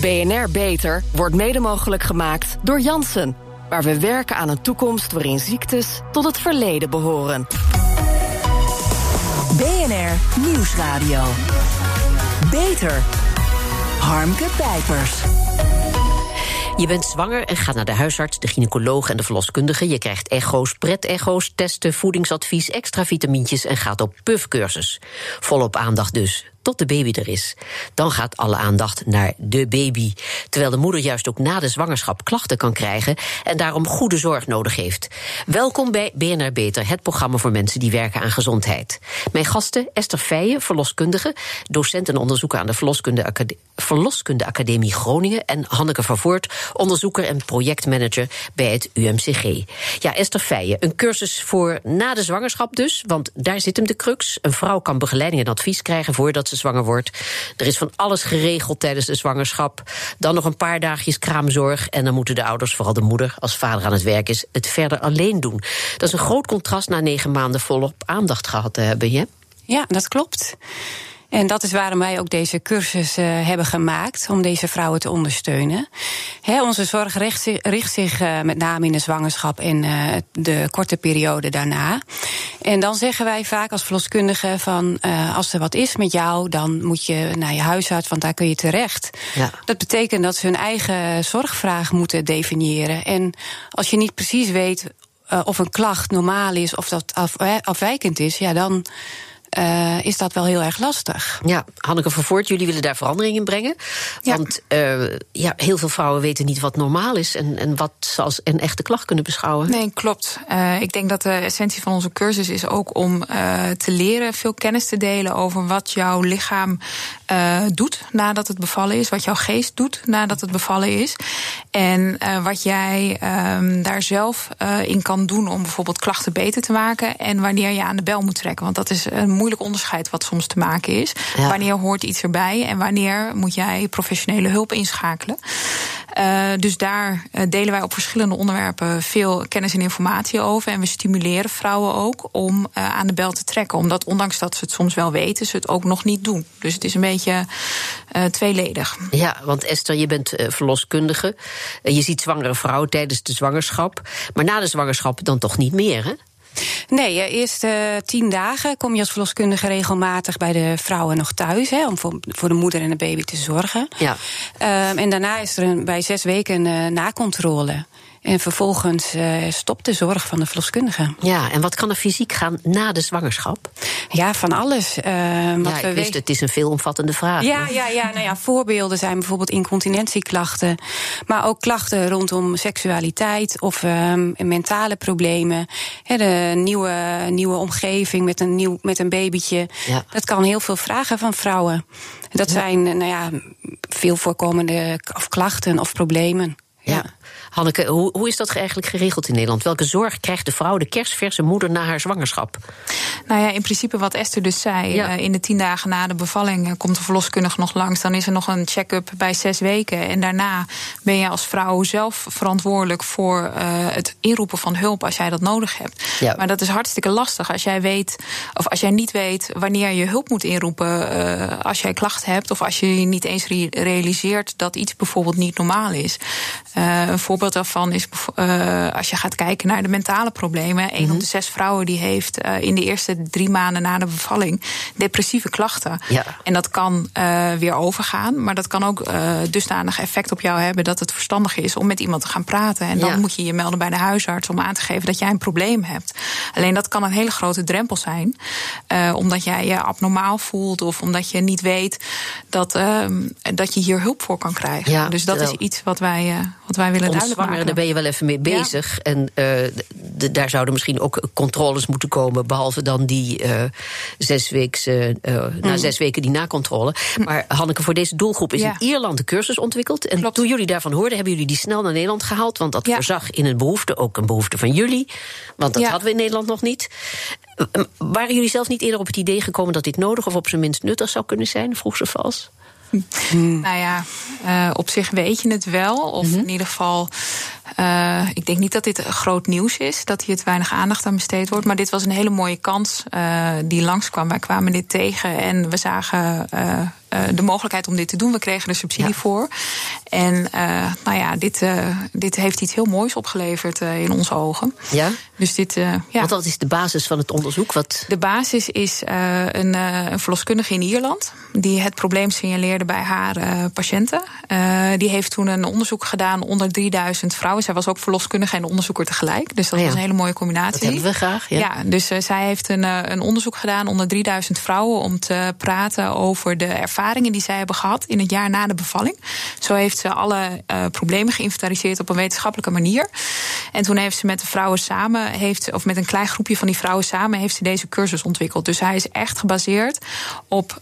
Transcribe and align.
BNR 0.00 0.50
Beter 0.50 1.02
wordt 1.12 1.34
mede 1.34 1.60
mogelijk 1.60 2.02
gemaakt 2.02 2.56
door 2.62 2.80
Janssen. 2.80 3.36
Waar 3.68 3.82
we 3.82 4.00
werken 4.00 4.36
aan 4.36 4.48
een 4.48 4.62
toekomst 4.62 5.12
waarin 5.12 5.38
ziektes 5.38 6.00
tot 6.12 6.24
het 6.24 6.38
verleden 6.38 6.90
behoren. 6.90 7.46
BNR 9.56 10.40
Nieuwsradio. 10.40 11.22
Beter. 12.50 13.02
Harmke 14.00 14.46
Pijpers. 14.56 15.22
Je 16.76 16.86
bent 16.86 17.04
zwanger 17.04 17.44
en 17.44 17.56
gaat 17.56 17.74
naar 17.74 17.84
de 17.84 17.92
huisarts, 17.92 18.38
de 18.38 18.48
gynaecoloog 18.48 19.10
en 19.10 19.16
de 19.16 19.22
verloskundige. 19.22 19.88
Je 19.88 19.98
krijgt 19.98 20.28
echo's, 20.28 20.72
pret-echo's, 20.72 21.52
testen, 21.54 21.92
voedingsadvies, 21.92 22.70
extra 22.70 23.04
vitamintjes 23.04 23.64
en 23.64 23.76
gaat 23.76 24.00
op 24.00 24.14
puffcursus. 24.22 25.00
Volop 25.40 25.76
aandacht 25.76 26.14
dus 26.14 26.44
tot 26.68 26.78
de 26.78 26.86
baby 26.86 27.18
er 27.20 27.28
is. 27.28 27.54
Dan 27.94 28.10
gaat 28.10 28.36
alle 28.36 28.56
aandacht 28.56 29.06
naar 29.06 29.32
de 29.36 29.66
baby. 29.66 30.12
Terwijl 30.48 30.70
de 30.70 30.76
moeder 30.76 31.00
juist 31.00 31.28
ook 31.28 31.38
na 31.38 31.60
de 31.60 31.68
zwangerschap 31.68 32.24
klachten 32.24 32.56
kan 32.56 32.72
krijgen 32.72 33.16
en 33.44 33.56
daarom 33.56 33.86
goede 33.86 34.16
zorg 34.16 34.46
nodig 34.46 34.76
heeft. 34.76 35.08
Welkom 35.46 35.90
bij 35.90 36.12
BNR 36.14 36.52
Beter, 36.52 36.88
het 36.88 37.02
programma 37.02 37.36
voor 37.36 37.50
mensen 37.50 37.80
die 37.80 37.90
werken 37.90 38.20
aan 38.20 38.30
gezondheid. 38.30 38.98
Mijn 39.32 39.44
gasten 39.44 39.88
Esther 39.92 40.18
Feijen, 40.18 40.60
verloskundige, 40.60 41.34
docent 41.70 42.08
en 42.08 42.16
onderzoeker 42.16 42.58
aan 42.58 42.66
de 42.66 42.74
Verloskunde, 42.74 43.24
Acad 43.24 43.54
Verloskunde 43.76 44.46
Academie 44.46 44.92
Groningen. 44.92 45.44
En 45.44 45.64
Hanneke 45.68 46.02
Vervoort, 46.02 46.72
onderzoeker 46.72 47.24
en 47.24 47.44
projectmanager 47.44 48.28
bij 48.54 48.72
het 48.72 48.90
UMCG. 48.94 49.42
Ja, 49.98 50.14
Esther 50.14 50.40
Feijen, 50.40 50.76
een 50.80 50.96
cursus 50.96 51.42
voor 51.42 51.78
na 51.82 52.14
de 52.14 52.22
zwangerschap 52.22 52.76
dus, 52.76 53.04
want 53.06 53.30
daar 53.34 53.60
zit 53.60 53.76
hem 53.76 53.86
de 53.86 53.96
crux. 53.96 54.38
Een 54.42 54.52
vrouw 54.52 54.78
kan 54.78 54.98
begeleiding 54.98 55.42
en 55.42 55.52
advies 55.52 55.82
krijgen 55.82 56.14
voordat 56.14 56.48
ze 56.48 56.56
zwanger 56.58 56.84
wordt. 56.84 57.10
Er 57.56 57.66
is 57.66 57.78
van 57.78 57.90
alles 57.96 58.22
geregeld 58.22 58.80
tijdens 58.80 59.06
de 59.06 59.14
zwangerschap. 59.14 59.82
Dan 60.18 60.34
nog 60.34 60.44
een 60.44 60.56
paar 60.56 60.80
dagjes 60.80 61.18
kraamzorg. 61.18 61.88
En 61.88 62.04
dan 62.04 62.14
moeten 62.14 62.34
de 62.34 62.44
ouders, 62.44 62.74
vooral 62.74 62.94
de 62.94 63.00
moeder, 63.00 63.34
als 63.38 63.56
vader 63.56 63.86
aan 63.86 63.92
het 63.92 64.02
werk 64.02 64.28
is, 64.28 64.44
het 64.52 64.66
verder 64.66 65.00
alleen 65.00 65.40
doen. 65.40 65.60
Dat 65.96 66.08
is 66.08 66.12
een 66.12 66.18
groot 66.18 66.46
contrast 66.46 66.88
na 66.88 67.00
negen 67.00 67.30
maanden 67.30 67.60
volop 67.60 68.02
aandacht 68.06 68.46
gehad 68.46 68.74
te 68.74 68.80
hebben? 68.80 69.28
Ja, 69.64 69.84
dat 69.88 70.08
klopt. 70.08 70.56
En 71.28 71.46
dat 71.46 71.62
is 71.62 71.72
waarom 71.72 71.98
wij 71.98 72.20
ook 72.20 72.30
deze 72.30 72.62
cursus 72.62 73.18
uh, 73.18 73.46
hebben 73.46 73.66
gemaakt, 73.66 74.26
om 74.30 74.42
deze 74.42 74.68
vrouwen 74.68 75.00
te 75.00 75.10
ondersteunen. 75.10 75.88
He, 76.42 76.62
onze 76.62 76.84
zorg 76.84 77.14
richt 77.14 77.42
zich, 77.42 77.56
richt 77.60 77.92
zich 77.92 78.20
uh, 78.20 78.40
met 78.40 78.58
name 78.58 78.86
in 78.86 78.92
de 78.92 78.98
zwangerschap 78.98 79.60
en 79.60 79.82
uh, 79.82 80.14
de 80.32 80.68
korte 80.70 80.96
periode 80.96 81.48
daarna. 81.48 82.00
En 82.62 82.80
dan 82.80 82.94
zeggen 82.94 83.24
wij 83.24 83.44
vaak 83.44 83.72
als 83.72 83.82
verloskundige 83.82 84.54
van 84.58 85.00
als 85.34 85.52
er 85.52 85.58
wat 85.58 85.74
is 85.74 85.96
met 85.96 86.12
jou, 86.12 86.48
dan 86.48 86.84
moet 86.84 87.06
je 87.06 87.30
naar 87.38 87.54
je 87.54 87.60
huisarts, 87.60 88.08
want 88.08 88.22
daar 88.22 88.34
kun 88.34 88.48
je 88.48 88.54
terecht. 88.54 89.10
Ja. 89.34 89.50
Dat 89.64 89.78
betekent 89.78 90.22
dat 90.22 90.36
ze 90.36 90.46
hun 90.46 90.56
eigen 90.56 91.24
zorgvraag 91.24 91.92
moeten 91.92 92.24
definiëren. 92.24 93.04
En 93.04 93.34
als 93.70 93.90
je 93.90 93.96
niet 93.96 94.14
precies 94.14 94.50
weet 94.50 94.84
of 95.44 95.58
een 95.58 95.70
klacht 95.70 96.10
normaal 96.10 96.54
is 96.54 96.74
of 96.74 96.88
dat 96.88 97.14
af, 97.14 97.36
afwijkend 97.60 98.18
is, 98.18 98.38
ja, 98.38 98.52
dan 98.52 98.84
uh, 99.58 100.04
is 100.04 100.16
dat 100.16 100.32
wel 100.32 100.44
heel 100.44 100.62
erg 100.62 100.78
lastig. 100.78 101.40
Ja, 101.44 101.64
Hanneke 101.76 102.10
Vervoort, 102.10 102.48
jullie 102.48 102.66
willen 102.66 102.82
daar 102.82 102.96
verandering 102.96 103.36
in 103.36 103.44
brengen. 103.44 103.74
Ja. 104.22 104.36
Want 104.36 104.60
uh, 104.68 105.16
ja, 105.32 105.52
heel 105.56 105.78
veel 105.78 105.88
vrouwen 105.88 106.20
weten 106.20 106.44
niet 106.44 106.60
wat 106.60 106.76
normaal 106.76 107.16
is 107.16 107.34
en, 107.34 107.58
en 107.58 107.76
wat 107.76 107.92
ze 108.00 108.22
als 108.22 108.40
een 108.44 108.60
echte 108.60 108.82
klacht 108.82 109.04
kunnen 109.04 109.24
beschouwen. 109.24 109.70
Nee, 109.70 109.90
klopt. 109.94 110.38
Uh, 110.50 110.80
ik 110.80 110.92
denk 110.92 111.08
dat 111.08 111.22
de 111.22 111.30
essentie 111.30 111.82
van 111.82 111.92
onze 111.92 112.12
cursus 112.12 112.48
is 112.48 112.66
ook 112.66 112.96
om 112.96 113.24
te 113.76 113.90
leren, 113.90 114.34
veel 114.34 114.54
kennis 114.54 114.86
te 114.86 114.96
delen 114.96 115.34
over 115.34 115.66
wat 115.66 115.92
jouw 115.92 116.20
lichaam 116.20 116.78
doet 117.74 118.00
nadat 118.12 118.48
het 118.48 118.58
bevallen 118.58 118.96
is, 118.96 119.08
wat 119.08 119.24
jouw 119.24 119.34
geest 119.34 119.76
doet 119.76 120.00
nadat 120.04 120.40
het 120.40 120.50
bevallen 120.50 121.00
is. 121.00 121.16
En 121.70 122.18
wat 122.42 122.62
jij 122.62 123.20
um, 123.56 123.82
daar 123.82 124.02
zelf 124.02 124.48
in 124.82 125.02
kan 125.02 125.26
doen 125.26 125.48
om 125.48 125.62
bijvoorbeeld 125.62 125.98
klachten 125.98 126.32
beter 126.32 126.62
te 126.62 126.72
maken 126.72 127.16
en 127.16 127.40
wanneer 127.40 127.70
je 127.70 127.82
aan 127.82 127.96
de 127.96 128.02
bel 128.02 128.20
moet 128.20 128.34
trekken. 128.34 128.64
Want 128.64 128.76
dat 128.76 128.90
is 128.90 129.06
een 129.10 129.30
moeilijk 129.30 129.47
onderscheid 129.56 130.10
wat 130.10 130.24
soms 130.24 130.46
te 130.46 130.58
maken 130.58 130.92
is. 130.92 131.12
Wanneer 131.36 131.74
hoort 131.74 132.02
iets 132.02 132.22
erbij 132.22 132.66
en 132.66 132.78
wanneer 132.78 133.30
moet 133.34 133.54
jij 133.54 133.88
professionele 133.88 134.48
hulp 134.48 134.72
inschakelen. 134.72 135.38
Uh, 136.18 136.48
dus 136.56 136.76
daar 136.76 137.26
uh, 137.32 137.42
delen 137.48 137.70
wij 137.70 137.82
op 137.82 137.92
verschillende 137.92 138.36
onderwerpen 138.36 139.02
veel 139.02 139.44
kennis 139.48 139.74
en 139.74 139.80
informatie 139.80 140.40
over. 140.40 140.72
En 140.72 140.80
we 140.80 140.86
stimuleren 140.86 141.50
vrouwen 141.50 141.94
ook 141.94 142.28
om 142.32 142.66
uh, 142.74 142.94
aan 142.94 143.06
de 143.06 143.12
bel 143.12 143.32
te 143.32 143.44
trekken. 143.44 143.78
Omdat 143.78 144.04
ondanks 144.04 144.38
dat 144.38 144.54
ze 144.54 144.64
het 144.64 144.72
soms 144.72 144.94
wel 144.94 145.12
weten, 145.12 145.46
ze 145.46 145.56
het 145.56 145.68
ook 145.68 145.84
nog 145.84 146.04
niet 146.04 146.24
doen. 146.24 146.46
Dus 146.58 146.74
het 146.74 146.84
is 146.84 146.94
een 146.94 147.00
beetje 147.00 147.46
tweeledig. 148.30 148.96
Ja, 149.10 149.36
want 149.44 149.64
Esther, 149.64 149.94
je 149.94 150.06
bent 150.06 150.32
verloskundige. 150.36 151.36
je 151.82 152.02
ziet 152.02 152.20
zwangere 152.20 152.54
vrouwen 152.54 152.90
tijdens 152.90 153.22
de 153.22 153.32
zwangerschap. 153.32 154.08
Maar 154.34 154.44
na 154.44 154.60
de 154.60 154.66
zwangerschap 154.66 155.24
dan 155.24 155.38
toch 155.38 155.58
niet 155.58 155.72
meer, 155.72 156.04
hè? 156.04 156.12
Nee, 156.88 157.30
eerst 157.30 157.64
uh, 157.64 157.72
tien 158.04 158.30
dagen 158.30 158.76
kom 158.76 158.94
je 158.94 159.00
als 159.00 159.10
verloskundige 159.10 159.66
regelmatig 159.66 160.36
bij 160.36 160.52
de 160.52 160.74
vrouwen 160.76 161.16
nog 161.16 161.32
thuis. 161.32 161.70
Hè, 161.70 161.86
om 161.86 161.98
voor, 161.98 162.18
voor 162.20 162.48
de 162.48 162.54
moeder 162.54 162.80
en 162.80 162.90
de 162.90 162.96
baby 162.96 163.22
te 163.22 163.36
zorgen. 163.36 163.88
Ja. 163.98 164.16
Um, 164.90 164.98
en 164.98 165.10
daarna 165.10 165.38
is 165.38 165.56
er 165.56 165.64
een, 165.64 165.84
bij 165.84 166.00
zes 166.00 166.24
weken 166.24 166.64
een 166.64 166.84
uh, 166.84 166.90
nakontrole. 166.90 167.84
En 168.28 168.40
vervolgens 168.40 169.14
uh, 169.14 169.36
stopt 169.48 169.84
de 169.84 169.92
zorg 169.92 170.26
van 170.26 170.38
de 170.38 170.46
verloskundige. 170.46 171.14
Ja, 171.20 171.50
en 171.50 171.60
wat 171.60 171.74
kan 171.74 171.90
er 171.90 171.96
fysiek 171.96 172.32
gaan 172.32 172.58
na 172.62 172.92
de 172.92 173.00
zwangerschap? 173.00 173.70
Ja, 174.08 174.34
van 174.34 174.52
alles. 174.52 174.98
Uh, 174.98 175.54
wat 175.56 175.80
ja, 175.80 175.88
ik 175.88 175.94
wist, 175.94 176.14
het 176.14 176.28
is 176.28 176.40
een 176.40 176.48
veelomvattende 176.48 177.12
vraag. 177.12 177.42
Ja, 177.42 177.68
ja, 177.68 177.88
ja, 177.88 178.04
nou 178.04 178.20
ja, 178.20 178.36
voorbeelden 178.36 178.98
zijn 178.98 179.18
bijvoorbeeld 179.18 179.50
incontinentieklachten. 179.50 180.78
Maar 181.26 181.46
ook 181.46 181.60
klachten 181.60 182.08
rondom 182.08 182.56
seksualiteit 182.56 183.60
of 183.60 183.82
uh, 183.82 184.12
mentale 184.36 184.96
problemen. 184.96 185.66
He, 186.02 186.16
de 186.16 186.52
nieuwe, 186.54 187.26
nieuwe 187.30 187.56
omgeving 187.56 188.24
met 188.24 188.40
een, 188.40 188.54
nieuw, 188.54 188.78
met 188.82 188.98
een 188.98 189.08
babytje. 189.08 189.68
Ja. 189.86 190.04
Dat 190.10 190.24
kan 190.24 190.42
heel 190.42 190.60
veel 190.60 190.76
vragen 190.76 191.18
van 191.18 191.34
vrouwen. 191.34 191.84
Dat 192.30 192.48
ja. 192.48 192.54
zijn 192.54 192.82
nou 192.82 193.04
ja, 193.04 193.30
veel 193.88 194.16
voorkomende 194.16 195.00
of 195.14 195.28
klachten 195.28 195.78
of 195.78 195.92
problemen. 195.92 196.56
Ja. 196.88 197.04
Hanneke, 197.48 197.86
hoe, 197.86 198.10
hoe 198.12 198.28
is 198.28 198.36
dat 198.36 198.54
eigenlijk 198.54 198.86
geregeld 198.86 199.28
in 199.28 199.34
Nederland? 199.34 199.62
Welke 199.62 199.84
zorg 199.84 200.20
krijgt 200.20 200.46
de 200.46 200.52
vrouw, 200.52 200.78
de 200.78 200.88
kerstverse 200.88 201.42
moeder, 201.42 201.70
na 201.70 201.84
haar 201.84 202.00
zwangerschap? 202.00 202.56
Nou 203.26 203.40
ja, 203.40 203.50
in 203.50 203.62
principe 203.62 203.98
wat 203.98 204.14
Esther 204.14 204.42
dus 204.42 204.60
zei. 204.60 204.94
Ja. 204.94 205.16
Uh, 205.16 205.24
in 205.24 205.32
de 205.32 205.40
tien 205.40 205.58
dagen 205.58 205.88
na 205.88 206.06
de 206.06 206.14
bevalling 206.14 206.66
uh, 206.66 206.72
komt 206.76 206.96
de 206.96 207.02
verloskundige 207.02 207.60
nog 207.60 207.74
langs. 207.74 208.00
Dan 208.00 208.14
is 208.14 208.26
er 208.26 208.32
nog 208.32 208.46
een 208.46 208.66
check-up 208.66 209.10
bij 209.16 209.34
zes 209.34 209.60
weken. 209.60 210.08
En 210.08 210.20
daarna 210.20 210.66
ben 211.02 211.16
je 211.16 211.28
als 211.28 211.46
vrouw 211.46 211.82
zelf 211.82 212.26
verantwoordelijk 212.28 213.02
voor 213.02 213.42
uh, 213.42 213.52
het 213.90 214.16
inroepen 214.20 214.58
van 214.58 214.76
hulp 214.76 215.04
als 215.04 215.16
jij 215.16 215.30
dat 215.30 215.40
nodig 215.40 215.78
hebt. 215.78 216.04
Ja. 216.20 216.34
Maar 216.36 216.46
dat 216.46 216.60
is 216.60 216.68
hartstikke 216.68 217.08
lastig 217.08 217.52
als 217.52 217.62
jij 217.62 217.80
weet, 217.80 218.16
of 218.52 218.68
als 218.68 218.80
jij 218.80 218.90
niet 218.90 219.10
weet 219.10 219.50
wanneer 219.52 219.90
je 219.90 220.06
hulp 220.06 220.28
moet 220.28 220.44
inroepen 220.44 220.86
als 221.62 221.80
jij 221.82 221.92
klachten 221.92 222.32
hebt. 222.32 222.50
Of 222.50 222.62
als 222.62 222.80
je 222.80 223.00
je 223.00 223.06
niet 223.06 223.24
eens 223.24 223.46
realiseert 223.70 224.54
dat 224.56 224.76
iets 224.76 224.96
bijvoorbeeld 224.96 225.36
niet 225.36 225.58
normaal 225.58 225.90
is. 225.90 226.18
Een 227.08 227.18
voorbeeld 227.18 227.52
daarvan 227.52 227.92
is 227.92 228.08
uh, 228.36 228.90
als 228.90 229.10
je 229.10 229.16
gaat 229.16 229.34
kijken 229.34 229.68
naar 229.68 229.82
de 229.82 229.88
mentale 229.88 230.30
problemen. 230.30 230.84
Een 230.84 230.98
mm 230.98 231.04
-hmm. 231.04 231.14
op 231.14 231.20
de 231.20 231.26
zes 231.26 231.48
vrouwen 231.48 231.86
die 231.86 231.98
heeft 231.98 232.44
uh, 232.44 232.62
in 232.62 232.74
de 232.74 232.84
eerste 232.84 233.22
drie 233.30 233.50
maanden 233.50 233.82
na 233.82 233.98
de 233.98 234.06
bevalling 234.06 234.62
depressieve 234.96 235.50
klachten. 235.50 236.00
Ja. 236.08 236.24
En 236.42 236.52
dat 236.52 236.68
kan 236.68 237.08
weer 237.58 237.74
overgaan, 237.74 238.44
maar 238.44 238.54
dat 238.54 238.66
kan 238.66 238.84
ook 238.84 239.02
dusdanig 239.50 240.00
effect 240.00 240.32
op 240.32 240.40
jou 240.40 240.60
hebben 240.60 240.84
dat 240.84 240.98
het 240.98 241.12
verstandig 241.12 241.56
is 241.56 241.76
om 241.76 241.86
met 241.86 242.00
iemand 242.00 242.22
te 242.22 242.28
gaan 242.28 242.44
praten. 242.44 242.86
En 242.86 242.98
dan 242.98 243.10
ja. 243.10 243.16
moet 243.16 243.34
je 243.34 243.44
je 243.44 243.52
melden 243.52 243.78
bij 243.78 243.90
de 243.90 243.96
huisarts 243.96 244.48
om 244.48 244.60
aan 244.60 244.74
te 244.74 244.80
geven 244.80 245.06
dat 245.06 245.18
jij 245.18 245.30
een 245.30 245.38
probleem 245.38 245.84
hebt. 245.84 246.18
Alleen 246.54 246.74
dat 246.74 246.88
kan 246.88 247.02
een 247.02 247.10
hele 247.10 247.30
grote 247.30 247.64
drempel 247.64 247.96
zijn, 247.96 248.36
omdat 249.12 249.44
jij 249.44 249.66
je 249.66 249.82
abnormaal 249.82 250.38
voelt 250.38 250.82
of 250.82 251.02
omdat 251.02 251.30
je 251.30 251.40
niet 251.40 251.60
weet 251.60 252.04
dat, 252.48 252.78
dat 253.54 253.74
je 253.74 253.80
hier 253.80 254.00
hulp 254.00 254.22
voor 254.22 254.38
kan 254.38 254.52
krijgen. 254.52 254.92
Ja, 254.92 255.08
dus 255.08 255.24
dat 255.24 255.40
is 255.40 255.50
iets 255.50 255.82
wat 255.82 255.98
wij, 255.98 256.52
wat 256.68 256.76
wij 256.76 256.92
willen 256.92 257.10
duidelijk 257.10 257.40
zwangeren, 257.40 257.66
daar 257.66 257.74
ben 257.74 257.86
je 257.86 257.94
wel 257.94 258.04
even 258.04 258.26
mee 258.26 258.38
bezig. 258.38 258.96
Ja. 258.96 259.02
En 259.02 259.18
uh, 259.18 259.24
de, 259.94 260.30
daar 260.30 260.50
zouden 260.50 260.72
misschien 260.74 261.00
ook 261.00 261.20
controles 261.32 261.86
moeten 261.86 262.08
komen, 262.08 262.46
behalve 262.46 262.82
dan 262.82 263.06
die 263.06 263.44
uh, 263.44 263.62
zes 264.18 264.50
weken, 264.50 265.18
uh, 265.22 265.46
mm. 265.46 265.60
na 265.60 265.76
zes 265.76 265.98
weken 265.98 266.22
die 266.22 266.30
nakontrole. 266.30 266.94
Mm. 267.16 267.24
Maar 267.24 267.44
Hanneke, 267.48 267.82
voor 267.82 267.94
deze 267.94 268.16
doelgroep 268.16 268.52
is 268.52 268.60
ja. 268.60 268.76
in 268.78 268.86
Ierland 268.86 269.16
de 269.16 269.24
cursus 269.24 269.58
ontwikkeld. 269.58 270.06
En 270.06 270.20
Klopt. 270.20 270.34
toen 270.34 270.46
jullie 270.46 270.66
daarvan 270.66 270.92
hoorden, 270.92 271.14
hebben 271.14 271.32
jullie 271.32 271.48
die 271.48 271.56
snel 271.56 271.82
naar 271.82 271.92
Nederland 271.92 272.22
gehaald. 272.22 272.58
Want 272.58 272.72
dat 272.72 272.86
ja. 272.86 272.94
voorzag 272.94 273.30
in 273.30 273.46
een 273.46 273.56
behoefte, 273.56 273.96
ook 273.96 274.16
een 274.16 274.26
behoefte 274.26 274.58
van 274.58 274.70
jullie. 274.70 275.08
Want 275.56 275.74
dat 275.74 275.84
hadden 275.84 276.04
we 276.04 276.10
in 276.10 276.16
Nederland 276.16 276.46
nog 276.46 276.62
niet. 276.62 276.88
Waren 277.96 278.34
jullie 278.34 278.50
zelf 278.50 278.68
niet 278.68 278.82
eerder 278.82 279.00
op 279.00 279.06
het 279.06 279.16
idee 279.16 279.40
gekomen 279.40 279.72
dat 279.72 279.84
dit 279.84 279.96
nodig 279.96 280.26
of 280.26 280.36
op 280.36 280.48
zijn 280.48 280.60
minst 280.60 280.82
nuttig 280.82 281.08
zou 281.08 281.24
kunnen 281.24 281.46
zijn? 281.46 281.76
Vroeg 281.76 281.96
ze 281.96 282.06
vals. 282.06 282.50
Hmm. 283.30 283.60
Nou 283.60 283.76
ja, 283.76 284.04
uh, 284.44 284.70
op 284.72 284.88
zich 284.88 285.10
weet 285.10 285.40
je 285.40 285.50
het 285.50 285.64
wel. 285.64 285.96
Of 285.96 286.26
mm 286.26 286.32
-hmm. 286.32 286.42
in 286.42 286.48
ieder 286.48 286.66
geval, 286.66 287.08
uh, 287.80 288.28
ik 288.32 288.46
denk 288.46 288.58
niet 288.58 288.72
dat 288.72 288.84
dit 288.84 288.98
groot 288.98 289.46
nieuws 289.46 289.76
is. 289.76 290.04
Dat 290.04 290.22
hier 290.22 290.34
het 290.34 290.44
weinig 290.44 290.72
aandacht 290.72 291.06
aan 291.06 291.14
besteed 291.14 291.48
wordt. 291.48 291.66
Maar 291.66 291.76
dit 291.76 291.90
was 291.90 292.04
een 292.04 292.10
hele 292.10 292.30
mooie 292.30 292.56
kans 292.56 293.02
uh, 293.14 293.50
die 293.64 293.82
langskwam. 293.82 294.28
Wij 294.28 294.38
kwamen 294.38 294.72
dit 294.72 294.88
tegen 294.88 295.38
en 295.38 295.70
we 295.70 295.76
zagen 295.76 296.48
uh, 297.10 297.20
de 297.34 297.42
mogelijkheid 297.42 297.88
om 297.88 297.96
dit 297.96 298.08
te 298.08 298.16
doen. 298.16 298.32
We 298.32 298.38
kregen 298.38 298.68
er 298.68 298.74
subsidie 298.74 299.12
ja. 299.12 299.18
voor. 299.18 299.48
En 300.04 300.48
nou 301.04 301.18
ja, 301.18 301.36
dit, 301.36 301.62
dit 302.12 302.36
heeft 302.36 302.60
iets 302.60 302.74
heel 302.74 302.84
moois 302.84 303.14
opgeleverd 303.14 303.80
in 303.80 304.10
onze 304.10 304.34
ogen. 304.34 304.74
Ja? 304.90 305.10
Dus 305.36 305.54
dit, 305.54 305.74
ja. 305.74 306.02
Want 306.12 306.30
wat 306.30 306.44
is 306.44 306.58
de 306.58 306.66
basis 306.66 307.06
van 307.06 307.18
het 307.18 307.30
onderzoek? 307.30 307.72
Wat... 307.72 308.04
De 308.08 308.16
basis 308.16 308.68
is 308.68 309.02
een, 309.04 309.74
een 309.74 310.18
verloskundige 310.18 310.74
in 310.74 310.82
Ierland 310.82 311.32
die 311.52 311.80
het 311.80 311.94
probleem 311.94 312.30
signaleerde 312.30 312.84
bij 312.84 313.02
haar 313.02 313.70
patiënten. 313.70 314.22
die 314.96 315.08
heeft 315.08 315.30
toen 315.30 315.46
een 315.46 315.64
onderzoek 315.64 316.04
gedaan 316.04 316.42
onder 316.42 316.72
3000 316.72 317.34
vrouwen. 317.34 317.62
Zij 317.62 317.74
was 317.74 317.88
ook 317.88 317.98
verloskundige 317.98 318.56
en 318.56 318.64
onderzoeker 318.64 319.04
tegelijk. 319.04 319.56
Dus 319.56 319.68
dat 319.68 319.78
oh 319.78 319.84
was 319.84 319.94
een 319.94 320.00
hele 320.00 320.12
mooie 320.12 320.32
combinatie. 320.32 320.72
Dat 320.72 320.82
hebben 320.82 321.02
we 321.02 321.12
graag. 321.12 321.48
Ja, 321.48 321.58
ja 321.58 321.82
dus 321.84 322.06
zij 322.18 322.46
heeft 322.46 322.68
een, 322.68 322.82
een 323.12 323.20
onderzoek 323.20 323.56
gedaan 323.56 323.86
onder 323.86 324.08
3000 324.08 324.58
vrouwen 324.58 325.00
om 325.00 325.18
te 325.18 325.54
praten 325.56 326.16
over 326.16 326.56
de 326.56 326.64
ervaringen 326.98 327.32
die 327.32 327.42
zij 327.42 327.56
hebben 327.56 327.74
gehad 327.74 328.04
in 328.04 328.18
het 328.18 328.30
jaar 328.30 328.50
na 328.50 328.66
de 328.66 328.74
bevalling. 328.74 329.20
Zo 329.58 329.74
heeft 329.74 329.98
ze 329.98 330.12
alle 330.12 330.62
uh, 330.66 330.86
problemen 330.90 331.32
geïnventariseerd 331.32 332.00
op 332.00 332.08
een 332.08 332.16
wetenschappelijke 332.16 332.70
manier. 332.70 333.08
En 333.72 333.82
toen 333.82 333.96
heeft 333.96 334.16
ze 334.16 334.26
met 334.26 334.40
de 334.40 334.46
vrouwen 334.46 334.78
samen, 334.78 335.30
heeft, 335.30 335.72
of 335.72 335.84
met 335.84 335.96
een 335.96 336.04
klein 336.04 336.28
groepje 336.28 336.56
van 336.56 336.66
die 336.66 336.76
vrouwen 336.76 337.04
samen, 337.04 337.38
heeft 337.38 337.54
ze 337.54 337.62
deze 337.62 337.88
cursus 337.88 338.22
ontwikkeld. 338.22 338.64
Dus 338.64 338.80
hij 338.80 338.96
is 338.96 339.08
echt 339.08 339.38
gebaseerd 339.38 339.98
op 340.48 340.80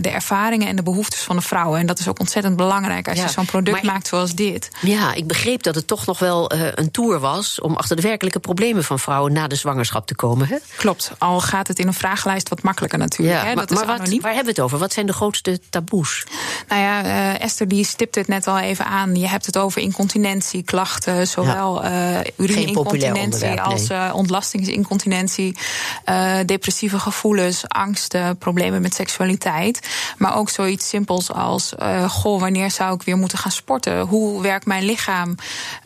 de 0.00 0.10
ervaringen 0.12 0.68
en 0.68 0.76
de 0.76 0.82
behoeftes 0.82 1.20
van 1.20 1.36
de 1.36 1.42
vrouwen. 1.42 1.80
En 1.80 1.86
dat 1.86 1.98
is 1.98 2.08
ook 2.08 2.20
ontzettend 2.20 2.56
belangrijk 2.56 3.08
als 3.08 3.20
je 3.20 3.28
zo'n 3.28 3.44
product 3.44 3.82
maakt 3.82 4.06
zoals 4.06 4.34
dit. 4.34 4.70
Ja, 4.80 5.14
ik 5.14 5.26
begreep 5.26 5.62
dat 5.62 5.74
het 5.74 5.86
toch 5.86 6.06
nog 6.06 6.18
wel 6.18 6.52
een 6.54 6.90
tour 6.90 7.18
was 7.18 7.60
om 7.60 7.74
achter 7.74 7.96
de 7.96 8.02
werkelijke 8.02 8.38
problemen 8.38 8.84
van 8.84 8.98
vrouwen 8.98 9.32
na 9.32 9.46
de 9.46 9.54
zwangerschap 9.54 10.06
te 10.06 10.14
komen. 10.14 10.48
Hè? 10.48 10.56
Klopt, 10.76 11.12
al 11.18 11.40
gaat 11.40 11.68
het 11.68 11.78
in 11.78 11.86
een 11.86 11.94
vragenlijst 11.94 12.48
wat 12.48 12.62
makkelijker 12.62 12.98
natuurlijk. 12.98 13.38
Ja, 13.38 13.44
hè? 13.44 13.54
Dat 13.54 13.70
maar, 13.70 13.80
is 13.80 13.86
maar 13.86 13.98
wat, 13.98 14.08
waar 14.08 14.34
hebben 14.34 14.54
we 14.54 14.60
het 14.60 14.60
over? 14.60 14.78
Wat 14.78 14.92
zijn 14.92 15.06
de 15.06 15.12
grootste 15.12 15.53
taboes? 15.70 16.26
Nou 16.68 16.80
ja, 16.80 17.04
uh, 17.04 17.40
Esther 17.40 17.68
die 17.68 17.84
stipte 17.84 18.18
het 18.18 18.28
net 18.28 18.46
al 18.46 18.58
even 18.58 18.86
aan. 18.86 19.14
Je 19.14 19.28
hebt 19.28 19.46
het 19.46 19.58
over 19.58 19.80
incontinentieklachten, 19.80 21.26
zowel 21.26 21.84
uh, 21.84 22.18
urine-incontinentie 22.36 23.60
als 23.60 23.90
uh, 23.90 24.10
ontlastingsincontinentie, 24.14 25.56
depressieve 26.46 26.98
gevoelens, 26.98 27.68
angsten, 27.68 28.38
problemen 28.38 28.82
met 28.82 28.94
seksualiteit. 28.94 29.88
Maar 30.18 30.36
ook 30.36 30.50
zoiets 30.50 30.88
simpels 30.88 31.32
als: 31.32 31.72
goh, 32.08 32.40
wanneer 32.40 32.70
zou 32.70 32.94
ik 32.94 33.02
weer 33.02 33.16
moeten 33.16 33.38
gaan 33.38 33.50
sporten? 33.50 34.00
Hoe 34.00 34.42
werkt 34.42 34.66
mijn 34.66 34.84
lichaam? 34.84 35.34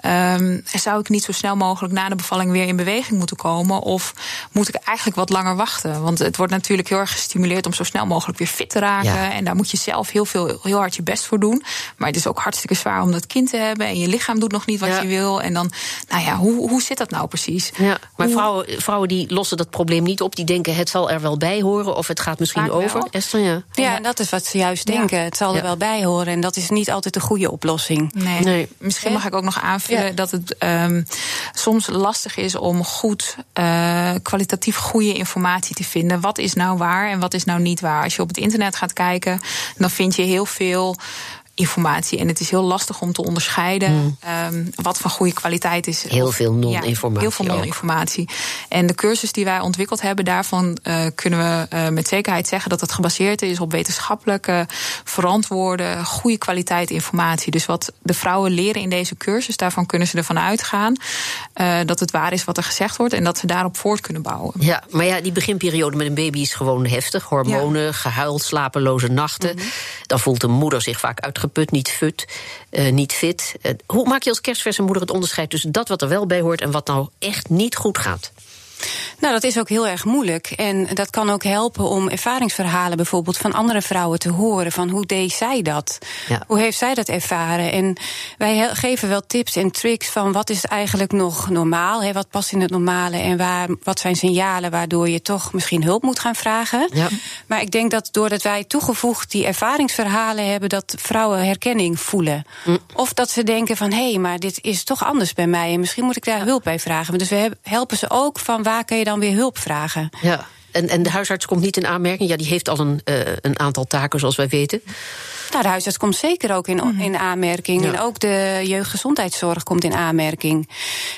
Um, 0.06 0.62
zou 0.64 1.00
ik 1.00 1.08
niet 1.08 1.24
zo 1.24 1.32
snel 1.32 1.56
mogelijk 1.56 1.94
na 1.94 2.08
de 2.08 2.14
bevalling 2.14 2.50
weer 2.50 2.66
in 2.66 2.76
beweging 2.76 3.18
moeten 3.18 3.36
komen? 3.36 3.80
Of 3.80 4.14
moet 4.52 4.68
ik 4.68 4.74
eigenlijk 4.74 5.16
wat 5.16 5.30
langer 5.30 5.56
wachten? 5.56 6.02
Want 6.02 6.18
het 6.18 6.36
wordt 6.36 6.52
natuurlijk 6.52 6.88
heel 6.88 6.98
erg 6.98 7.12
gestimuleerd 7.12 7.66
om 7.66 7.72
zo 7.72 7.84
snel 7.84 8.06
mogelijk 8.06 8.38
weer 8.38 8.48
fit 8.48 8.70
te 8.70 8.78
raken. 8.78 9.32
En 9.32 9.44
daar 9.44 9.56
moet 9.58 9.70
je 9.70 9.76
zelf 9.76 10.10
heel, 10.10 10.24
veel, 10.24 10.58
heel 10.62 10.78
hard 10.78 10.96
je 10.96 11.02
best 11.02 11.24
voor 11.24 11.38
doen. 11.38 11.62
Maar 11.96 12.08
het 12.08 12.16
is 12.16 12.26
ook 12.26 12.38
hartstikke 12.38 12.74
zwaar 12.74 13.02
om 13.02 13.12
dat 13.12 13.26
kind 13.26 13.50
te 13.50 13.56
hebben. 13.56 13.86
En 13.86 13.98
je 13.98 14.08
lichaam 14.08 14.40
doet 14.40 14.52
nog 14.52 14.66
niet 14.66 14.80
wat 14.80 15.00
je 15.00 15.06
wil. 15.06 15.42
En 15.42 15.54
dan, 15.54 15.70
nou 16.08 16.24
ja, 16.24 16.36
hoe, 16.36 16.68
hoe 16.68 16.82
zit 16.82 16.98
dat 16.98 17.10
nou 17.10 17.26
precies? 17.28 17.70
Ja, 17.76 17.98
maar 18.16 18.28
vrouwen, 18.28 18.82
vrouwen 18.82 19.08
die 19.08 19.32
lossen 19.34 19.56
dat 19.56 19.70
probleem 19.70 20.02
niet 20.02 20.20
op. 20.20 20.36
Die 20.36 20.44
denken 20.44 20.74
het 20.74 20.88
zal 20.88 21.10
er 21.10 21.20
wel 21.20 21.36
bij 21.36 21.60
horen. 21.60 21.96
Of 21.96 22.06
het 22.06 22.20
gaat 22.20 22.38
misschien 22.38 22.70
over. 22.70 23.06
Esther, 23.10 23.40
ja. 23.40 23.62
ja, 23.72 23.96
en 23.96 24.02
dat 24.02 24.20
is 24.20 24.30
wat 24.30 24.44
ze 24.46 24.58
juist 24.58 24.86
denken. 24.86 25.22
Het 25.22 25.36
zal 25.36 25.56
er 25.56 25.62
wel 25.62 25.76
bij 25.76 26.04
horen. 26.04 26.26
En 26.26 26.40
dat 26.40 26.56
is 26.56 26.68
niet 26.68 26.90
altijd 26.90 27.14
de 27.14 27.20
goede 27.20 27.50
oplossing. 27.50 28.12
Nee. 28.12 28.40
nee. 28.40 28.68
Misschien 28.78 29.12
mag 29.12 29.26
ik 29.26 29.34
ook 29.34 29.44
nog 29.44 29.60
aanvullen 29.60 30.14
dat 30.14 30.30
het 30.30 30.56
um, 30.58 31.06
soms 31.54 31.86
lastig 31.86 32.36
is 32.36 32.56
om 32.56 32.84
goed, 32.84 33.36
uh, 33.54 34.10
kwalitatief 34.22 34.76
goede 34.76 35.12
informatie 35.14 35.74
te 35.74 35.84
vinden. 35.84 36.20
Wat 36.20 36.38
is 36.38 36.54
nou 36.54 36.78
waar 36.78 37.10
en 37.10 37.20
wat 37.20 37.34
is 37.34 37.44
nou 37.44 37.60
niet 37.60 37.80
waar? 37.80 38.02
Als 38.02 38.16
je 38.16 38.22
op 38.22 38.28
het 38.28 38.36
internet 38.36 38.76
gaat 38.76 38.92
kijken, 38.92 39.40
dan 39.76 39.90
vind 39.90 40.16
je 40.16 40.22
heel 40.22 40.44
veel 40.46 40.96
informatie. 41.58 42.18
En 42.18 42.28
het 42.28 42.40
is 42.40 42.50
heel 42.50 42.62
lastig 42.62 43.00
om 43.00 43.12
te 43.12 43.24
onderscheiden 43.24 43.90
hmm. 43.90 44.16
um, 44.54 44.70
wat 44.74 44.98
van 44.98 45.10
goede 45.10 45.32
kwaliteit 45.32 45.86
is. 45.86 46.04
Heel 46.08 46.32
veel 46.32 46.52
non-informatie. 46.52 47.14
Ja, 47.14 47.20
heel 47.20 47.30
veel 47.30 47.54
non-informatie. 47.54 48.28
En 48.68 48.86
de 48.86 48.94
cursus 48.94 49.32
die 49.32 49.44
wij 49.44 49.60
ontwikkeld 49.60 50.00
hebben, 50.00 50.24
daarvan 50.24 50.78
uh, 50.82 51.06
kunnen 51.14 51.38
we 51.38 51.76
uh, 51.76 51.88
met 51.88 52.08
zekerheid 52.08 52.48
zeggen 52.48 52.70
dat 52.70 52.80
het 52.80 52.92
gebaseerd 52.92 53.42
is 53.42 53.60
op 53.60 53.72
wetenschappelijke, 53.72 54.66
verantwoorde, 55.04 56.04
goede 56.04 56.38
kwaliteit 56.38 56.90
informatie. 56.90 57.50
Dus 57.50 57.66
wat 57.66 57.92
de 58.02 58.14
vrouwen 58.14 58.50
leren 58.50 58.82
in 58.82 58.90
deze 58.90 59.16
cursus, 59.16 59.56
daarvan 59.56 59.86
kunnen 59.86 60.08
ze 60.08 60.16
ervan 60.16 60.38
uitgaan 60.38 60.96
uh, 61.54 61.78
dat 61.84 62.00
het 62.00 62.10
waar 62.10 62.32
is 62.32 62.44
wat 62.44 62.56
er 62.56 62.62
gezegd 62.62 62.96
wordt 62.96 63.14
en 63.14 63.24
dat 63.24 63.38
ze 63.38 63.46
daarop 63.46 63.76
voort 63.76 64.00
kunnen 64.00 64.22
bouwen. 64.22 64.52
Ja, 64.58 64.82
maar 64.90 65.04
ja, 65.04 65.20
die 65.20 65.32
beginperiode 65.32 65.96
met 65.96 66.06
een 66.06 66.14
baby 66.14 66.40
is 66.40 66.54
gewoon 66.54 66.86
heftig. 66.86 67.24
Hormonen, 67.24 67.82
ja. 67.82 67.92
gehuil, 67.92 68.38
slapeloze 68.38 69.08
nachten. 69.08 69.54
Mm 69.54 69.60
-hmm. 69.60 69.70
Dan 70.06 70.20
voelt 70.20 70.40
de 70.40 70.46
moeder 70.46 70.82
zich 70.82 71.00
vaak 71.00 71.20
uitgeput 71.20 71.47
uitgeput, 71.48 71.70
niet 71.70 71.88
fut, 71.88 72.26
uh, 72.70 72.92
niet 72.92 73.12
fit. 73.12 73.54
Uh, 73.62 73.72
hoe 73.86 74.08
maak 74.08 74.22
je 74.22 74.30
als 74.30 74.40
kerstverse 74.40 74.82
moeder 74.82 75.02
het 75.02 75.10
onderscheid 75.10 75.50
tussen 75.50 75.72
dat 75.72 75.88
wat 75.88 76.02
er 76.02 76.08
wel 76.08 76.26
bij 76.26 76.40
hoort 76.40 76.60
en 76.60 76.70
wat 76.70 76.86
nou 76.86 77.08
echt 77.18 77.48
niet 77.48 77.76
goed 77.76 77.98
gaat? 77.98 78.32
Nou, 79.20 79.32
dat 79.32 79.44
is 79.44 79.58
ook 79.58 79.68
heel 79.68 79.86
erg 79.86 80.04
moeilijk. 80.04 80.50
En 80.50 80.86
dat 80.94 81.10
kan 81.10 81.30
ook 81.30 81.44
helpen 81.44 81.84
om 81.84 82.08
ervaringsverhalen 82.08 82.96
bijvoorbeeld 82.96 83.36
van 83.36 83.52
andere 83.52 83.82
vrouwen 83.82 84.18
te 84.18 84.30
horen. 84.30 84.72
Van 84.72 84.88
hoe 84.88 85.06
deed 85.06 85.32
zij 85.32 85.62
dat? 85.62 85.98
Ja. 86.28 86.42
Hoe 86.46 86.58
heeft 86.58 86.78
zij 86.78 86.94
dat 86.94 87.08
ervaren? 87.08 87.72
En 87.72 87.96
wij 88.38 88.74
geven 88.74 89.08
wel 89.08 89.26
tips 89.26 89.56
en 89.56 89.70
tricks 89.70 90.08
van 90.08 90.32
wat 90.32 90.50
is 90.50 90.64
eigenlijk 90.64 91.12
nog 91.12 91.50
normaal? 91.50 92.02
Hè? 92.02 92.12
Wat 92.12 92.30
past 92.30 92.52
in 92.52 92.60
het 92.60 92.70
normale? 92.70 93.16
En 93.16 93.36
waar, 93.36 93.68
wat 93.82 94.00
zijn 94.00 94.16
signalen 94.16 94.70
waardoor 94.70 95.08
je 95.08 95.22
toch 95.22 95.52
misschien 95.52 95.84
hulp 95.84 96.02
moet 96.02 96.18
gaan 96.18 96.34
vragen? 96.34 96.88
Ja. 96.92 97.08
Maar 97.46 97.60
ik 97.60 97.70
denk 97.70 97.90
dat 97.90 98.08
doordat 98.12 98.42
wij 98.42 98.64
toegevoegd 98.64 99.30
die 99.30 99.46
ervaringsverhalen 99.46 100.50
hebben, 100.50 100.68
dat 100.68 100.94
vrouwen 100.98 101.46
herkenning 101.46 102.00
voelen. 102.00 102.44
Mm. 102.64 102.78
Of 102.94 103.12
dat 103.12 103.30
ze 103.30 103.42
denken 103.42 103.76
van 103.76 103.92
hé, 103.92 104.10
hey, 104.10 104.18
maar 104.18 104.38
dit 104.38 104.58
is 104.62 104.84
toch 104.84 105.04
anders 105.04 105.32
bij 105.32 105.46
mij. 105.46 105.72
En 105.72 105.80
misschien 105.80 106.04
moet 106.04 106.16
ik 106.16 106.24
daar 106.24 106.44
hulp 106.44 106.62
bij 106.62 106.78
vragen. 106.78 107.18
Dus 107.18 107.28
we 107.28 107.56
helpen 107.62 107.96
ze 107.96 108.10
ook 108.10 108.38
van 108.38 108.62
waar 108.62 108.84
kun 108.84 108.96
je 108.96 109.04
dan 109.08 109.20
weer 109.20 109.34
hulp 109.34 109.58
vragen? 109.58 110.10
Ja. 110.20 110.46
En, 110.70 110.88
en 110.88 111.02
de 111.02 111.10
huisarts 111.10 111.46
komt 111.46 111.60
niet 111.60 111.76
in 111.76 111.86
aanmerking? 111.86 112.30
Ja, 112.30 112.36
die 112.36 112.46
heeft 112.46 112.68
al 112.68 112.78
een, 112.78 113.00
uh, 113.04 113.20
een 113.40 113.58
aantal 113.58 113.84
taken, 113.84 114.20
zoals 114.20 114.36
wij 114.36 114.48
weten. 114.48 114.82
Nou, 115.50 115.62
de 115.62 115.68
huisarts 115.68 115.98
komt 115.98 116.16
zeker 116.16 116.54
ook 116.54 116.68
in, 116.68 116.76
mhm. 116.76 117.00
in 117.00 117.16
aanmerking. 117.16 117.84
Ja. 117.84 117.92
En 117.92 118.00
ook 118.00 118.18
de 118.18 118.60
jeugdgezondheidszorg 118.64 119.62
komt 119.62 119.84
in 119.84 119.94
aanmerking. 119.94 120.68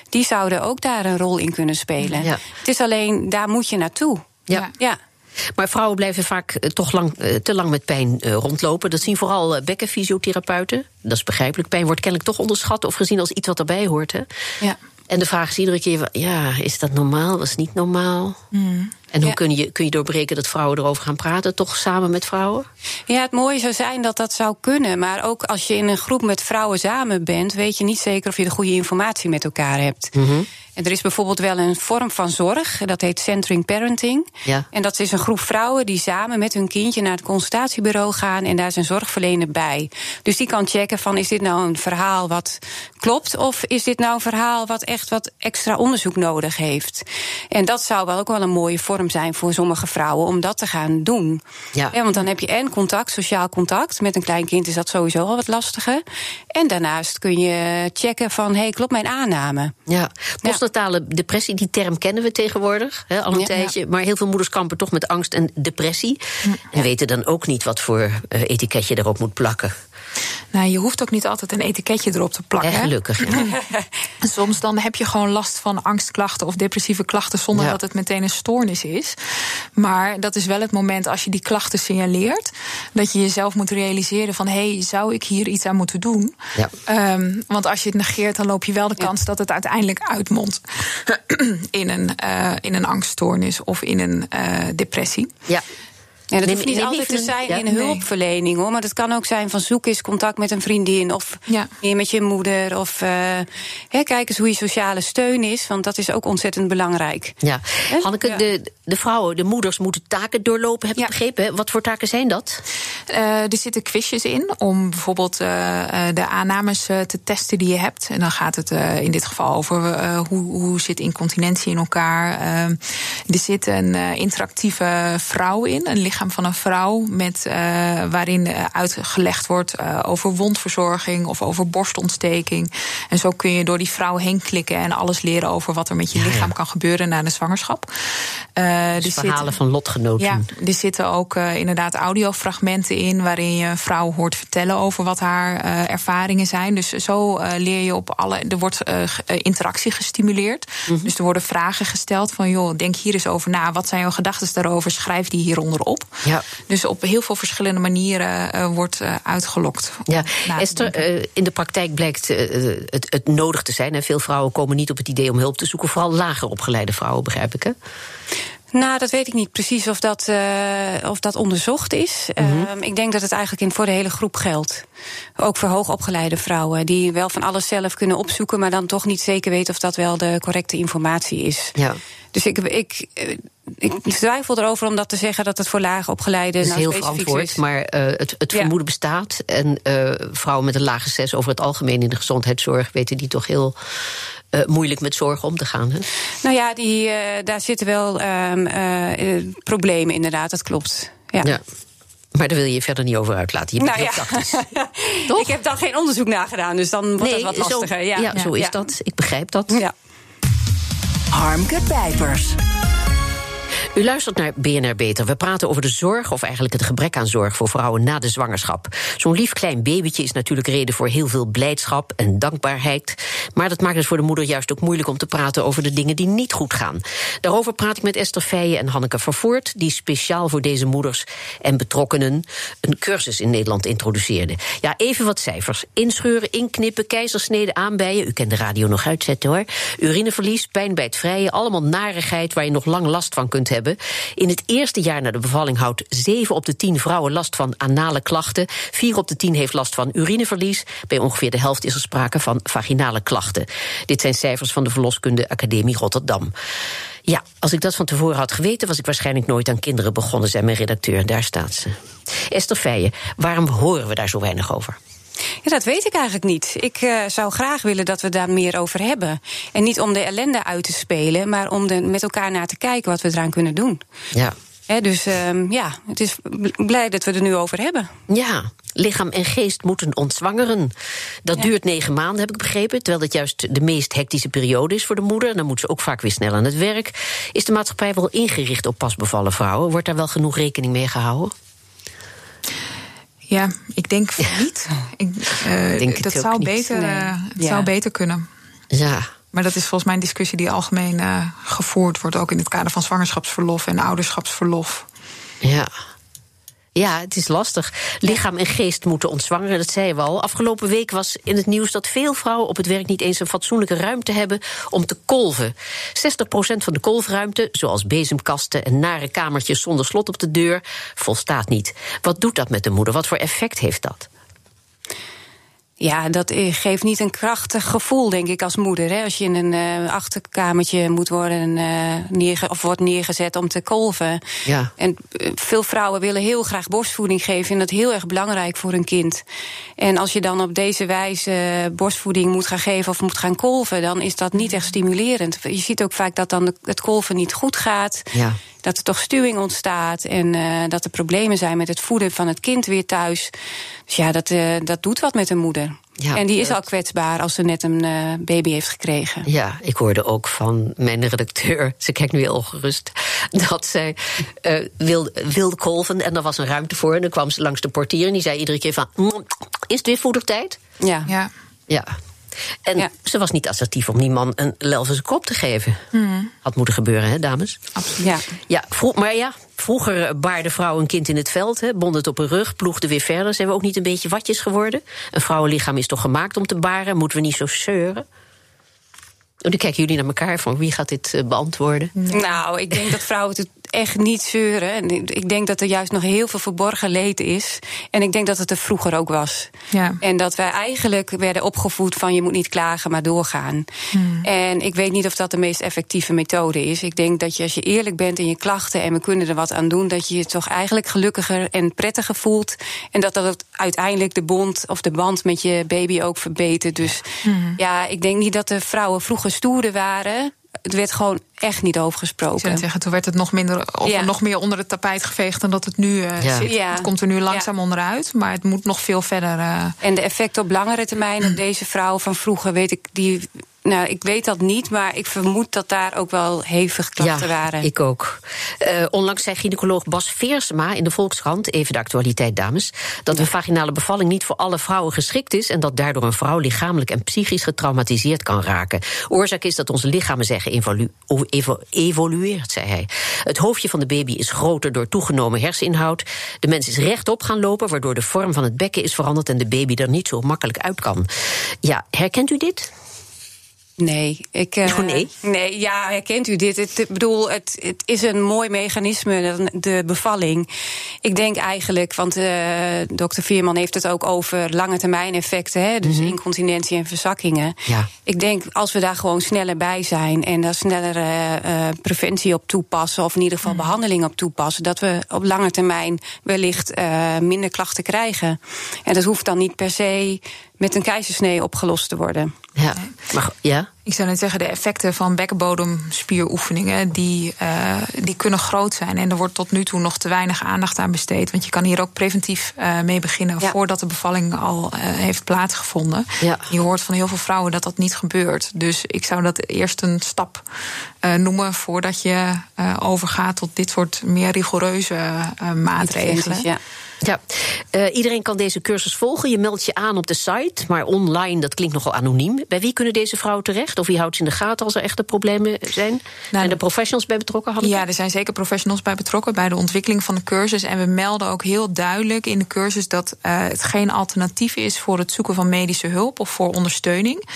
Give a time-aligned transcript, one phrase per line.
[0.08, 2.22] Die zouden ook daar een rol in kunnen spelen.
[2.22, 2.38] Ja.
[2.58, 4.18] Het is alleen, daar moet je naartoe.
[4.44, 4.70] Ja.
[4.78, 4.98] ja.
[5.54, 8.90] Maar vrouwen blijven vaak uh, toch lang, uh, te lang met pijn rondlopen.
[8.90, 10.86] Dat zien vooral bekkenfysiotherapeuten.
[11.02, 11.68] Dat is begrijpelijk.
[11.68, 14.12] Pijn wordt kennelijk toch onderschat of gezien als iets wat erbij hoort.
[14.12, 14.20] Hè?
[14.60, 14.78] Ja.
[15.10, 17.38] En de vraag is iedere keer: ja, is dat normaal?
[17.38, 18.36] Was niet normaal?
[18.50, 18.90] Mm.
[19.10, 19.34] En hoe ja.
[19.34, 22.64] kun, je, kun je doorbreken dat vrouwen erover gaan praten, toch samen met vrouwen?
[23.06, 24.98] Ja, het mooie zou zijn dat dat zou kunnen.
[24.98, 28.30] Maar ook als je in een groep met vrouwen samen bent, weet je niet zeker
[28.30, 30.14] of je de goede informatie met elkaar hebt.
[30.14, 30.46] Mm -hmm.
[30.80, 34.26] En er is bijvoorbeeld wel een vorm van zorg, dat heet centering parenting.
[34.44, 34.66] Ja.
[34.70, 38.44] En dat is een groep vrouwen die samen met hun kindje naar het consultatiebureau gaan
[38.44, 39.90] en daar is een zorgverlener bij.
[40.22, 42.58] Dus die kan checken van is dit nou een verhaal wat
[42.98, 47.02] klopt of is dit nou een verhaal wat echt wat extra onderzoek nodig heeft.
[47.48, 50.58] En dat zou wel ook wel een mooie vorm zijn voor sommige vrouwen om dat
[50.58, 51.42] te gaan doen.
[51.72, 51.90] Ja.
[51.92, 54.00] ja want dan heb je en contact, sociaal contact.
[54.00, 56.02] Met een klein kind is dat sowieso al wat lastiger.
[56.46, 59.72] En daarnaast kun je checken van hey, klopt mijn aanname?
[59.84, 60.10] Ja.
[60.70, 63.86] Postnatale depressie, die term kennen we tegenwoordig al een ja, tijdje.
[63.86, 66.20] Maar heel veel moeders kampen toch met angst en depressie.
[66.70, 69.72] En weten dan ook niet wat voor uh, etiketje erop moet plakken.
[70.50, 72.70] Nou, je hoeft ook niet altijd een etiketje erop te plakken.
[72.70, 73.24] Ja, gelukkig.
[74.20, 77.70] Soms dan heb je gewoon last van angstklachten of depressieve klachten zonder ja.
[77.70, 79.14] dat het meteen een stoornis is.
[79.72, 82.50] Maar dat is wel het moment als je die klachten signaleert,
[82.92, 86.34] dat je jezelf moet realiseren van hé, hey, zou ik hier iets aan moeten doen?
[86.56, 87.12] Ja.
[87.14, 90.00] Um, want als je het negeert, dan loop je wel de kans dat het uiteindelijk
[90.02, 90.60] uitmondt
[91.70, 95.32] in een, uh, in een angststoornis of in een uh, depressie.
[95.46, 95.62] Ja.
[96.30, 98.70] Ja, dat hoeft niet altijd te zijn in hulpverlening hoor.
[98.70, 101.12] Maar dat kan ook zijn van zoek eens contact met een vriendin.
[101.12, 101.68] Of ja.
[101.80, 102.78] meer met je moeder.
[102.78, 103.38] Of uh,
[103.88, 105.66] kijk eens hoe je sociale steun is.
[105.66, 107.32] Want dat is ook ontzettend belangrijk.
[107.38, 107.60] Ja.
[108.02, 111.56] Hanneke, de, de vrouwen, de moeders moeten taken doorlopen, heb ik begrepen.
[111.56, 112.62] Wat voor taken zijn dat?
[113.10, 115.48] Uh, er zitten quizjes in om bijvoorbeeld uh,
[116.14, 118.08] de aannames te testen die je hebt.
[118.10, 118.70] En dan gaat het
[119.00, 122.40] in dit geval over hoe, hoe zit incontinentie in elkaar.
[123.26, 127.54] er zit een interactieve vrouw in, een lichaam van een vrouw met, uh,
[128.10, 132.72] waarin uh, uitgelegd wordt uh, over wondverzorging of over borstontsteking.
[133.08, 135.96] En zo kun je door die vrouw heen klikken en alles leren over wat er
[135.96, 136.54] met je lichaam ja.
[136.54, 137.92] kan gebeuren na de zwangerschap.
[139.00, 140.26] Dus verhalen zitten, van lotgenoten.
[140.26, 145.18] Ja, er zitten ook inderdaad audiofragmenten in waarin je een vrouw hoort vertellen over wat
[145.18, 146.74] haar ervaringen zijn.
[146.74, 148.38] Dus zo leer je op alle.
[148.38, 148.82] Er wordt
[149.26, 150.66] interactie gestimuleerd.
[150.66, 151.04] Mm -hmm.
[151.04, 153.72] Dus er worden vragen gesteld van joh, denk hier eens over na.
[153.72, 154.90] Wat zijn jouw gedachten daarover?
[154.90, 156.04] Schrijf die hieronder op.
[156.24, 156.42] Ja.
[156.66, 159.92] Dus op heel veel verschillende manieren wordt uitgelokt.
[160.04, 160.24] Ja,
[160.58, 163.94] Esther, in de praktijk blijkt het, het, nodig te zijn.
[163.94, 165.88] En veel vrouwen komen niet op het idee om hulp te zoeken.
[165.88, 167.70] Vooral lager opgeleide vrouwen, begrijp ik, hè?
[168.72, 172.28] Nou, dat weet ik niet precies of dat, uh, of dat onderzocht is.
[172.34, 172.62] -hmm.
[172.62, 174.84] uh, ik denk dat het eigenlijk in voor de hele groep geldt.
[175.36, 179.20] Ook voor hoogopgeleide vrouwen, die wel van alles zelf kunnen opzoeken, maar dan toch niet
[179.20, 181.70] zeker weten of dat wel de correcte informatie is.
[181.74, 181.94] Ja.
[182.30, 183.06] Dus ik, ik,
[183.78, 186.58] ik twijfel erover om dat te zeggen dat het voor lage opgeleide.
[186.58, 187.54] Dat is nou heel verantwoord, is.
[187.54, 189.42] maar uh, het, het vermoeden bestaat.
[189.46, 193.28] En uh, vrouwen met een lage zes over het algemeen in de gezondheidszorg weten die
[193.28, 193.74] toch heel
[194.50, 195.90] uh, moeilijk met zorgen om te gaan.
[195.90, 195.98] Hè?
[196.42, 197.14] Nou ja, die, uh,
[197.44, 201.12] daar zitten wel um, uh, problemen inderdaad, dat klopt.
[201.28, 201.40] Ja.
[201.44, 201.60] ja.
[202.30, 203.78] Maar daar wil je je verder niet over uitlaten.
[203.78, 204.90] Je bent nou, heel ja.
[205.28, 205.40] Toch?
[205.40, 207.88] Ik heb daar geen onderzoek naar gedaan, dus dan wordt nee, het wat lastiger.
[207.88, 209.00] Zo, ja, ja, zo is dat.
[209.02, 209.74] Ik begrijp dat.
[209.78, 209.94] Ja.
[211.30, 212.54] Harmke Pijpers.
[213.94, 215.26] U luistert naar BNR Beter.
[215.26, 218.28] We praten over de zorg, of eigenlijk het gebrek aan zorg voor vrouwen na de
[218.28, 218.86] zwangerschap.
[219.16, 223.14] Zo'n lief klein babytje is natuurlijk reden voor heel veel blijdschap en dankbaarheid.
[223.54, 225.92] Maar dat maakt het voor de moeder juist ook moeilijk om te praten over de
[225.92, 227.00] dingen die niet goed gaan.
[227.40, 231.24] Daarover praat ik met Esther Feijen en Hanneke Vervoort, die speciaal voor deze moeders
[231.60, 232.42] en betrokkenen
[232.80, 234.56] een cursus in Nederland introduceerden.
[234.80, 235.84] Ja, even wat cijfers.
[235.92, 238.26] Inscheuren, inknippen, keizersneden aanbijen.
[238.26, 239.64] U kent de radio nog uitzetten hoor.
[239.98, 243.78] Urineverlies, pijn bij het vrije, allemaal narigheid waar je nog lang last van kunt hebben
[244.34, 247.74] In het eerste jaar na de bevalling houdt 7 op de 10 vrouwen last van
[247.76, 248.64] anale klachten.
[248.68, 250.84] 4 op de 10 heeft last van urineverlies.
[251.06, 253.64] Bij ongeveer de helft is er sprake van vaginale klachten.
[254.04, 256.52] Dit zijn cijfers van de Verloskunde Academie Rotterdam.
[257.22, 260.48] Ja, als ik dat van tevoren had geweten, was ik waarschijnlijk nooit aan kinderen begonnen,
[260.48, 261.26] zei mijn redacteur.
[261.26, 261.90] Daar staat ze.
[262.48, 264.98] Esther Feijen, waarom horen we daar zo weinig over?
[265.62, 266.76] Ja, dat weet ik eigenlijk niet.
[266.76, 269.42] Ik uh, zou graag willen dat we daar meer over hebben.
[269.72, 272.76] En niet om de ellende uit te spelen, maar om de, met elkaar naar te
[272.76, 274.00] kijken wat we eraan kunnen doen.
[274.30, 274.54] Ja.
[274.86, 276.36] He, dus uh, ja, het is
[276.76, 278.10] blij dat we er nu over hebben.
[278.26, 280.90] Ja, lichaam en geest moeten ontzwangeren.
[281.42, 281.62] Dat ja.
[281.62, 283.02] duurt negen maanden, heb ik begrepen.
[283.02, 285.56] Terwijl dat juist de meest hectische periode is voor de moeder.
[285.56, 287.10] Dan moet ze ook vaak weer snel aan het werk.
[287.52, 289.90] Is de maatschappij wel ingericht op pasbevallen vrouwen?
[289.90, 291.52] Wordt daar wel genoeg rekening mee gehouden?
[293.50, 294.88] Ja, ik denk niet.
[295.16, 295.28] Ik,
[295.66, 297.16] uh, denk dat zou, beter, nee.
[297.16, 297.68] uh, het ja.
[297.68, 298.48] zou beter kunnen.
[298.86, 299.18] Ja.
[299.50, 302.68] Maar dat is volgens mij een discussie die algemeen uh, gevoerd wordt, ook in het
[302.68, 305.06] kader van zwangerschapsverlof en ouderschapsverlof.
[305.58, 305.88] Ja.
[306.92, 307.92] Ja, het is lastig.
[308.20, 310.42] Lichaam en geest moeten ontzwangeren, dat zei we al.
[310.42, 313.46] Afgelopen week was in het nieuws dat veel vrouwen op het werk niet eens een
[313.46, 315.74] fatsoenlijke ruimte hebben om te kolven.
[315.74, 315.78] 60%
[316.76, 320.80] van de kolfruimte, zoals bezemkasten en nare kamertjes zonder slot op de deur,
[321.14, 321.94] volstaat niet.
[322.22, 323.14] Wat doet dat met de moeder?
[323.14, 324.28] Wat voor effect heeft dat?
[326.02, 329.08] Ja, dat geeft niet een krachtig gevoel, denk ik, als moeder.
[329.08, 329.24] Hè?
[329.24, 333.80] Als je in een uh, achterkamertje moet worden uh, neerge of wordt neergezet om te
[333.80, 334.40] kolven.
[334.64, 334.92] Ja.
[334.96, 337.72] En uh, veel vrouwen willen heel graag borstvoeding geven.
[337.72, 339.42] En dat is heel erg belangrijk voor een kind.
[339.96, 344.02] En als je dan op deze wijze borstvoeding moet gaan geven of moet gaan kolven,
[344.02, 345.58] dan is dat niet echt stimulerend.
[345.62, 348.22] Je ziet ook vaak dat dan het kolven niet goed gaat.
[348.32, 352.30] Ja dat er toch stuwing ontstaat en uh, dat er problemen zijn met het voeden
[352.30, 353.50] van het kind weer thuis.
[354.04, 355.96] Dus ja, dat, uh, dat doet wat met een moeder.
[356.12, 359.42] Ja, en die is al kwetsbaar als ze net een uh, baby heeft gekregen.
[359.46, 363.12] Ja, ik hoorde ook van mijn redacteur, ze kijkt nu heel gerust,
[363.68, 364.16] dat zij
[364.62, 367.14] uh, wilde, wilde kolven en er was een ruimte voor.
[367.14, 369.44] En dan kwam ze langs de portier en die zei iedere keer van, mm,
[369.86, 370.78] is het weer voedertijd?
[370.98, 371.24] Ja.
[371.26, 371.50] ja.
[371.86, 372.04] Ja,
[372.82, 373.10] en ja.
[373.24, 375.96] ze was niet assertief om die man een Lelvense kop te geven.
[376.10, 376.50] Mm.
[376.60, 377.78] Had moeten gebeuren, hè, dames?
[377.92, 378.26] Absoluut.
[378.26, 378.38] Ja.
[378.66, 382.26] ja vroeg, maar ja, vroeger baarde vrouw een kind in het veld, hè, bond het
[382.26, 383.54] op een rug, ploegde weer verder.
[383.54, 385.02] Zijn we ook niet een beetje watjes geworden?
[385.30, 387.16] Een vrouwenlichaam is toch gemaakt om te baren?
[387.16, 388.26] Moeten we niet zo zeuren?
[389.62, 392.10] Oh, dan kijken jullie naar elkaar van wie gaat dit uh, beantwoorden?
[392.14, 394.92] Nou, ik denk dat vrouwen het echt niet zeuren.
[394.92, 397.78] En ik denk dat er juist nog heel veel verborgen leed is.
[398.10, 399.70] En ik denk dat het er vroeger ook was.
[399.90, 400.14] Ja.
[400.20, 403.84] En dat wij eigenlijk werden opgevoed van je moet niet klagen, maar doorgaan.
[404.10, 404.44] Hmm.
[404.44, 407.02] En ik weet niet of dat de meest effectieve methode is.
[407.02, 409.54] Ik denk dat je als je eerlijk bent in je klachten en we kunnen er
[409.54, 412.76] wat aan doen, dat je je toch eigenlijk gelukkiger en prettiger voelt.
[413.10, 416.96] En dat dat uiteindelijk de bond of de band met je baby ook verbetert.
[416.96, 417.74] Dus hmm.
[417.76, 421.98] ja, ik denk niet dat de vrouwen vroeger stoerder waren het werd gewoon echt niet
[421.98, 422.70] over gesproken.
[422.70, 425.70] Ik zeggen, toen werd het nog, minder, of nog meer onder het tapijt geveegd dan
[425.70, 426.56] dat het nu uh, ja.
[426.56, 426.78] zit.
[426.78, 429.58] Het komt er nu langzaam onderuit, maar het moet nog veel verder.
[429.58, 429.84] Uh...
[429.98, 433.48] En de effecten op langere termijn op deze vrouw van vroeger, weet ik, die
[433.82, 437.54] nou, ik weet dat niet, maar ik vermoed dat daar ook wel hevig klachten ja,
[437.54, 437.84] waren.
[437.84, 438.38] Ik ook.
[438.88, 443.46] Uh, onlangs zei gynaecoloog Bas Veersma in de Volkskrant, even de actualiteit, dames, dat een
[443.46, 447.24] vaginale bevalling niet voor alle vrouwen geschikt is en dat daardoor een vrouw lichamelijk en
[447.24, 449.00] psychisch getraumatiseerd kan raken.
[449.28, 451.10] Oorzaak is dat onze lichamen zeggen evolu
[451.48, 453.08] evo evolueert, zei hij.
[453.44, 456.22] Het hoofdje van de baby is groter door toegenomen herseninhoud.
[456.58, 459.58] De mens is rechtop gaan lopen, waardoor de vorm van het bekken is veranderd en
[459.58, 461.26] de baby er niet zo makkelijk uit kan.
[461.80, 462.92] Ja, herkent u dit?
[464.00, 464.76] Nee, ik.
[464.76, 465.28] Uh, nee?
[465.42, 466.98] Nee, ja, herkent u dit?
[466.98, 470.68] Ik bedoel, het, het is een mooi mechanisme, de bevalling.
[471.20, 472.46] Ik denk eigenlijk, want uh,
[473.12, 476.26] dokter Vierman heeft het ook over lange termijn effecten, hè, dus mhm.
[476.26, 477.74] incontinentie en verzakkingen.
[477.86, 478.08] Ja.
[478.24, 482.62] Ik denk, als we daar gewoon sneller bij zijn en daar sneller uh, preventie op
[482.66, 483.82] toepassen, of in ieder geval mhm.
[483.82, 486.92] behandeling op toepassen, dat we op lange termijn wellicht
[487.40, 488.60] minder klachten krijgen.
[489.04, 490.40] En dat hoeft dan niet per se
[490.80, 492.54] met een keizersnee opgelost te worden.
[492.72, 492.94] Ja,
[493.32, 493.88] maar, ja?
[494.02, 497.10] Ik zou net zeggen, de effecten van bekkenbodemspieroefeningen...
[497.10, 499.18] Die, uh, die kunnen groot zijn.
[499.18, 501.50] En er wordt tot nu toe nog te weinig aandacht aan besteed.
[501.50, 503.60] Want je kan hier ook preventief uh, mee beginnen...
[503.60, 506.26] voordat de bevalling al uh, heeft plaatsgevonden.
[506.40, 506.58] Ja.
[506.70, 508.70] Je hoort van heel veel vrouwen dat dat niet gebeurt.
[508.74, 510.62] Dus ik zou dat eerst een stap
[511.36, 511.74] noemen...
[511.74, 512.52] voordat je
[512.98, 515.16] overgaat tot dit soort meer rigoureuze
[515.74, 516.62] maatregelen.
[516.62, 516.78] Ja.
[517.22, 517.40] Ja,
[517.90, 519.50] uh, iedereen kan deze cursus volgen.
[519.50, 522.64] Je meldt je aan op de site, maar online, dat klinkt nogal anoniem.
[522.68, 523.98] Bij wie kunnen deze vrouwen terecht?
[524.00, 526.20] Of wie houdt ze in de gaten als er echte problemen zijn?
[526.50, 527.72] Nou, en de professionals bij betrokken?
[527.72, 530.82] Hadden ja, er zijn zeker professionals bij betrokken bij de ontwikkeling van de cursus.
[530.82, 534.98] En we melden ook heel duidelijk in de cursus dat uh, het geen alternatief is
[534.98, 537.48] voor het zoeken van medische hulp of voor ondersteuning.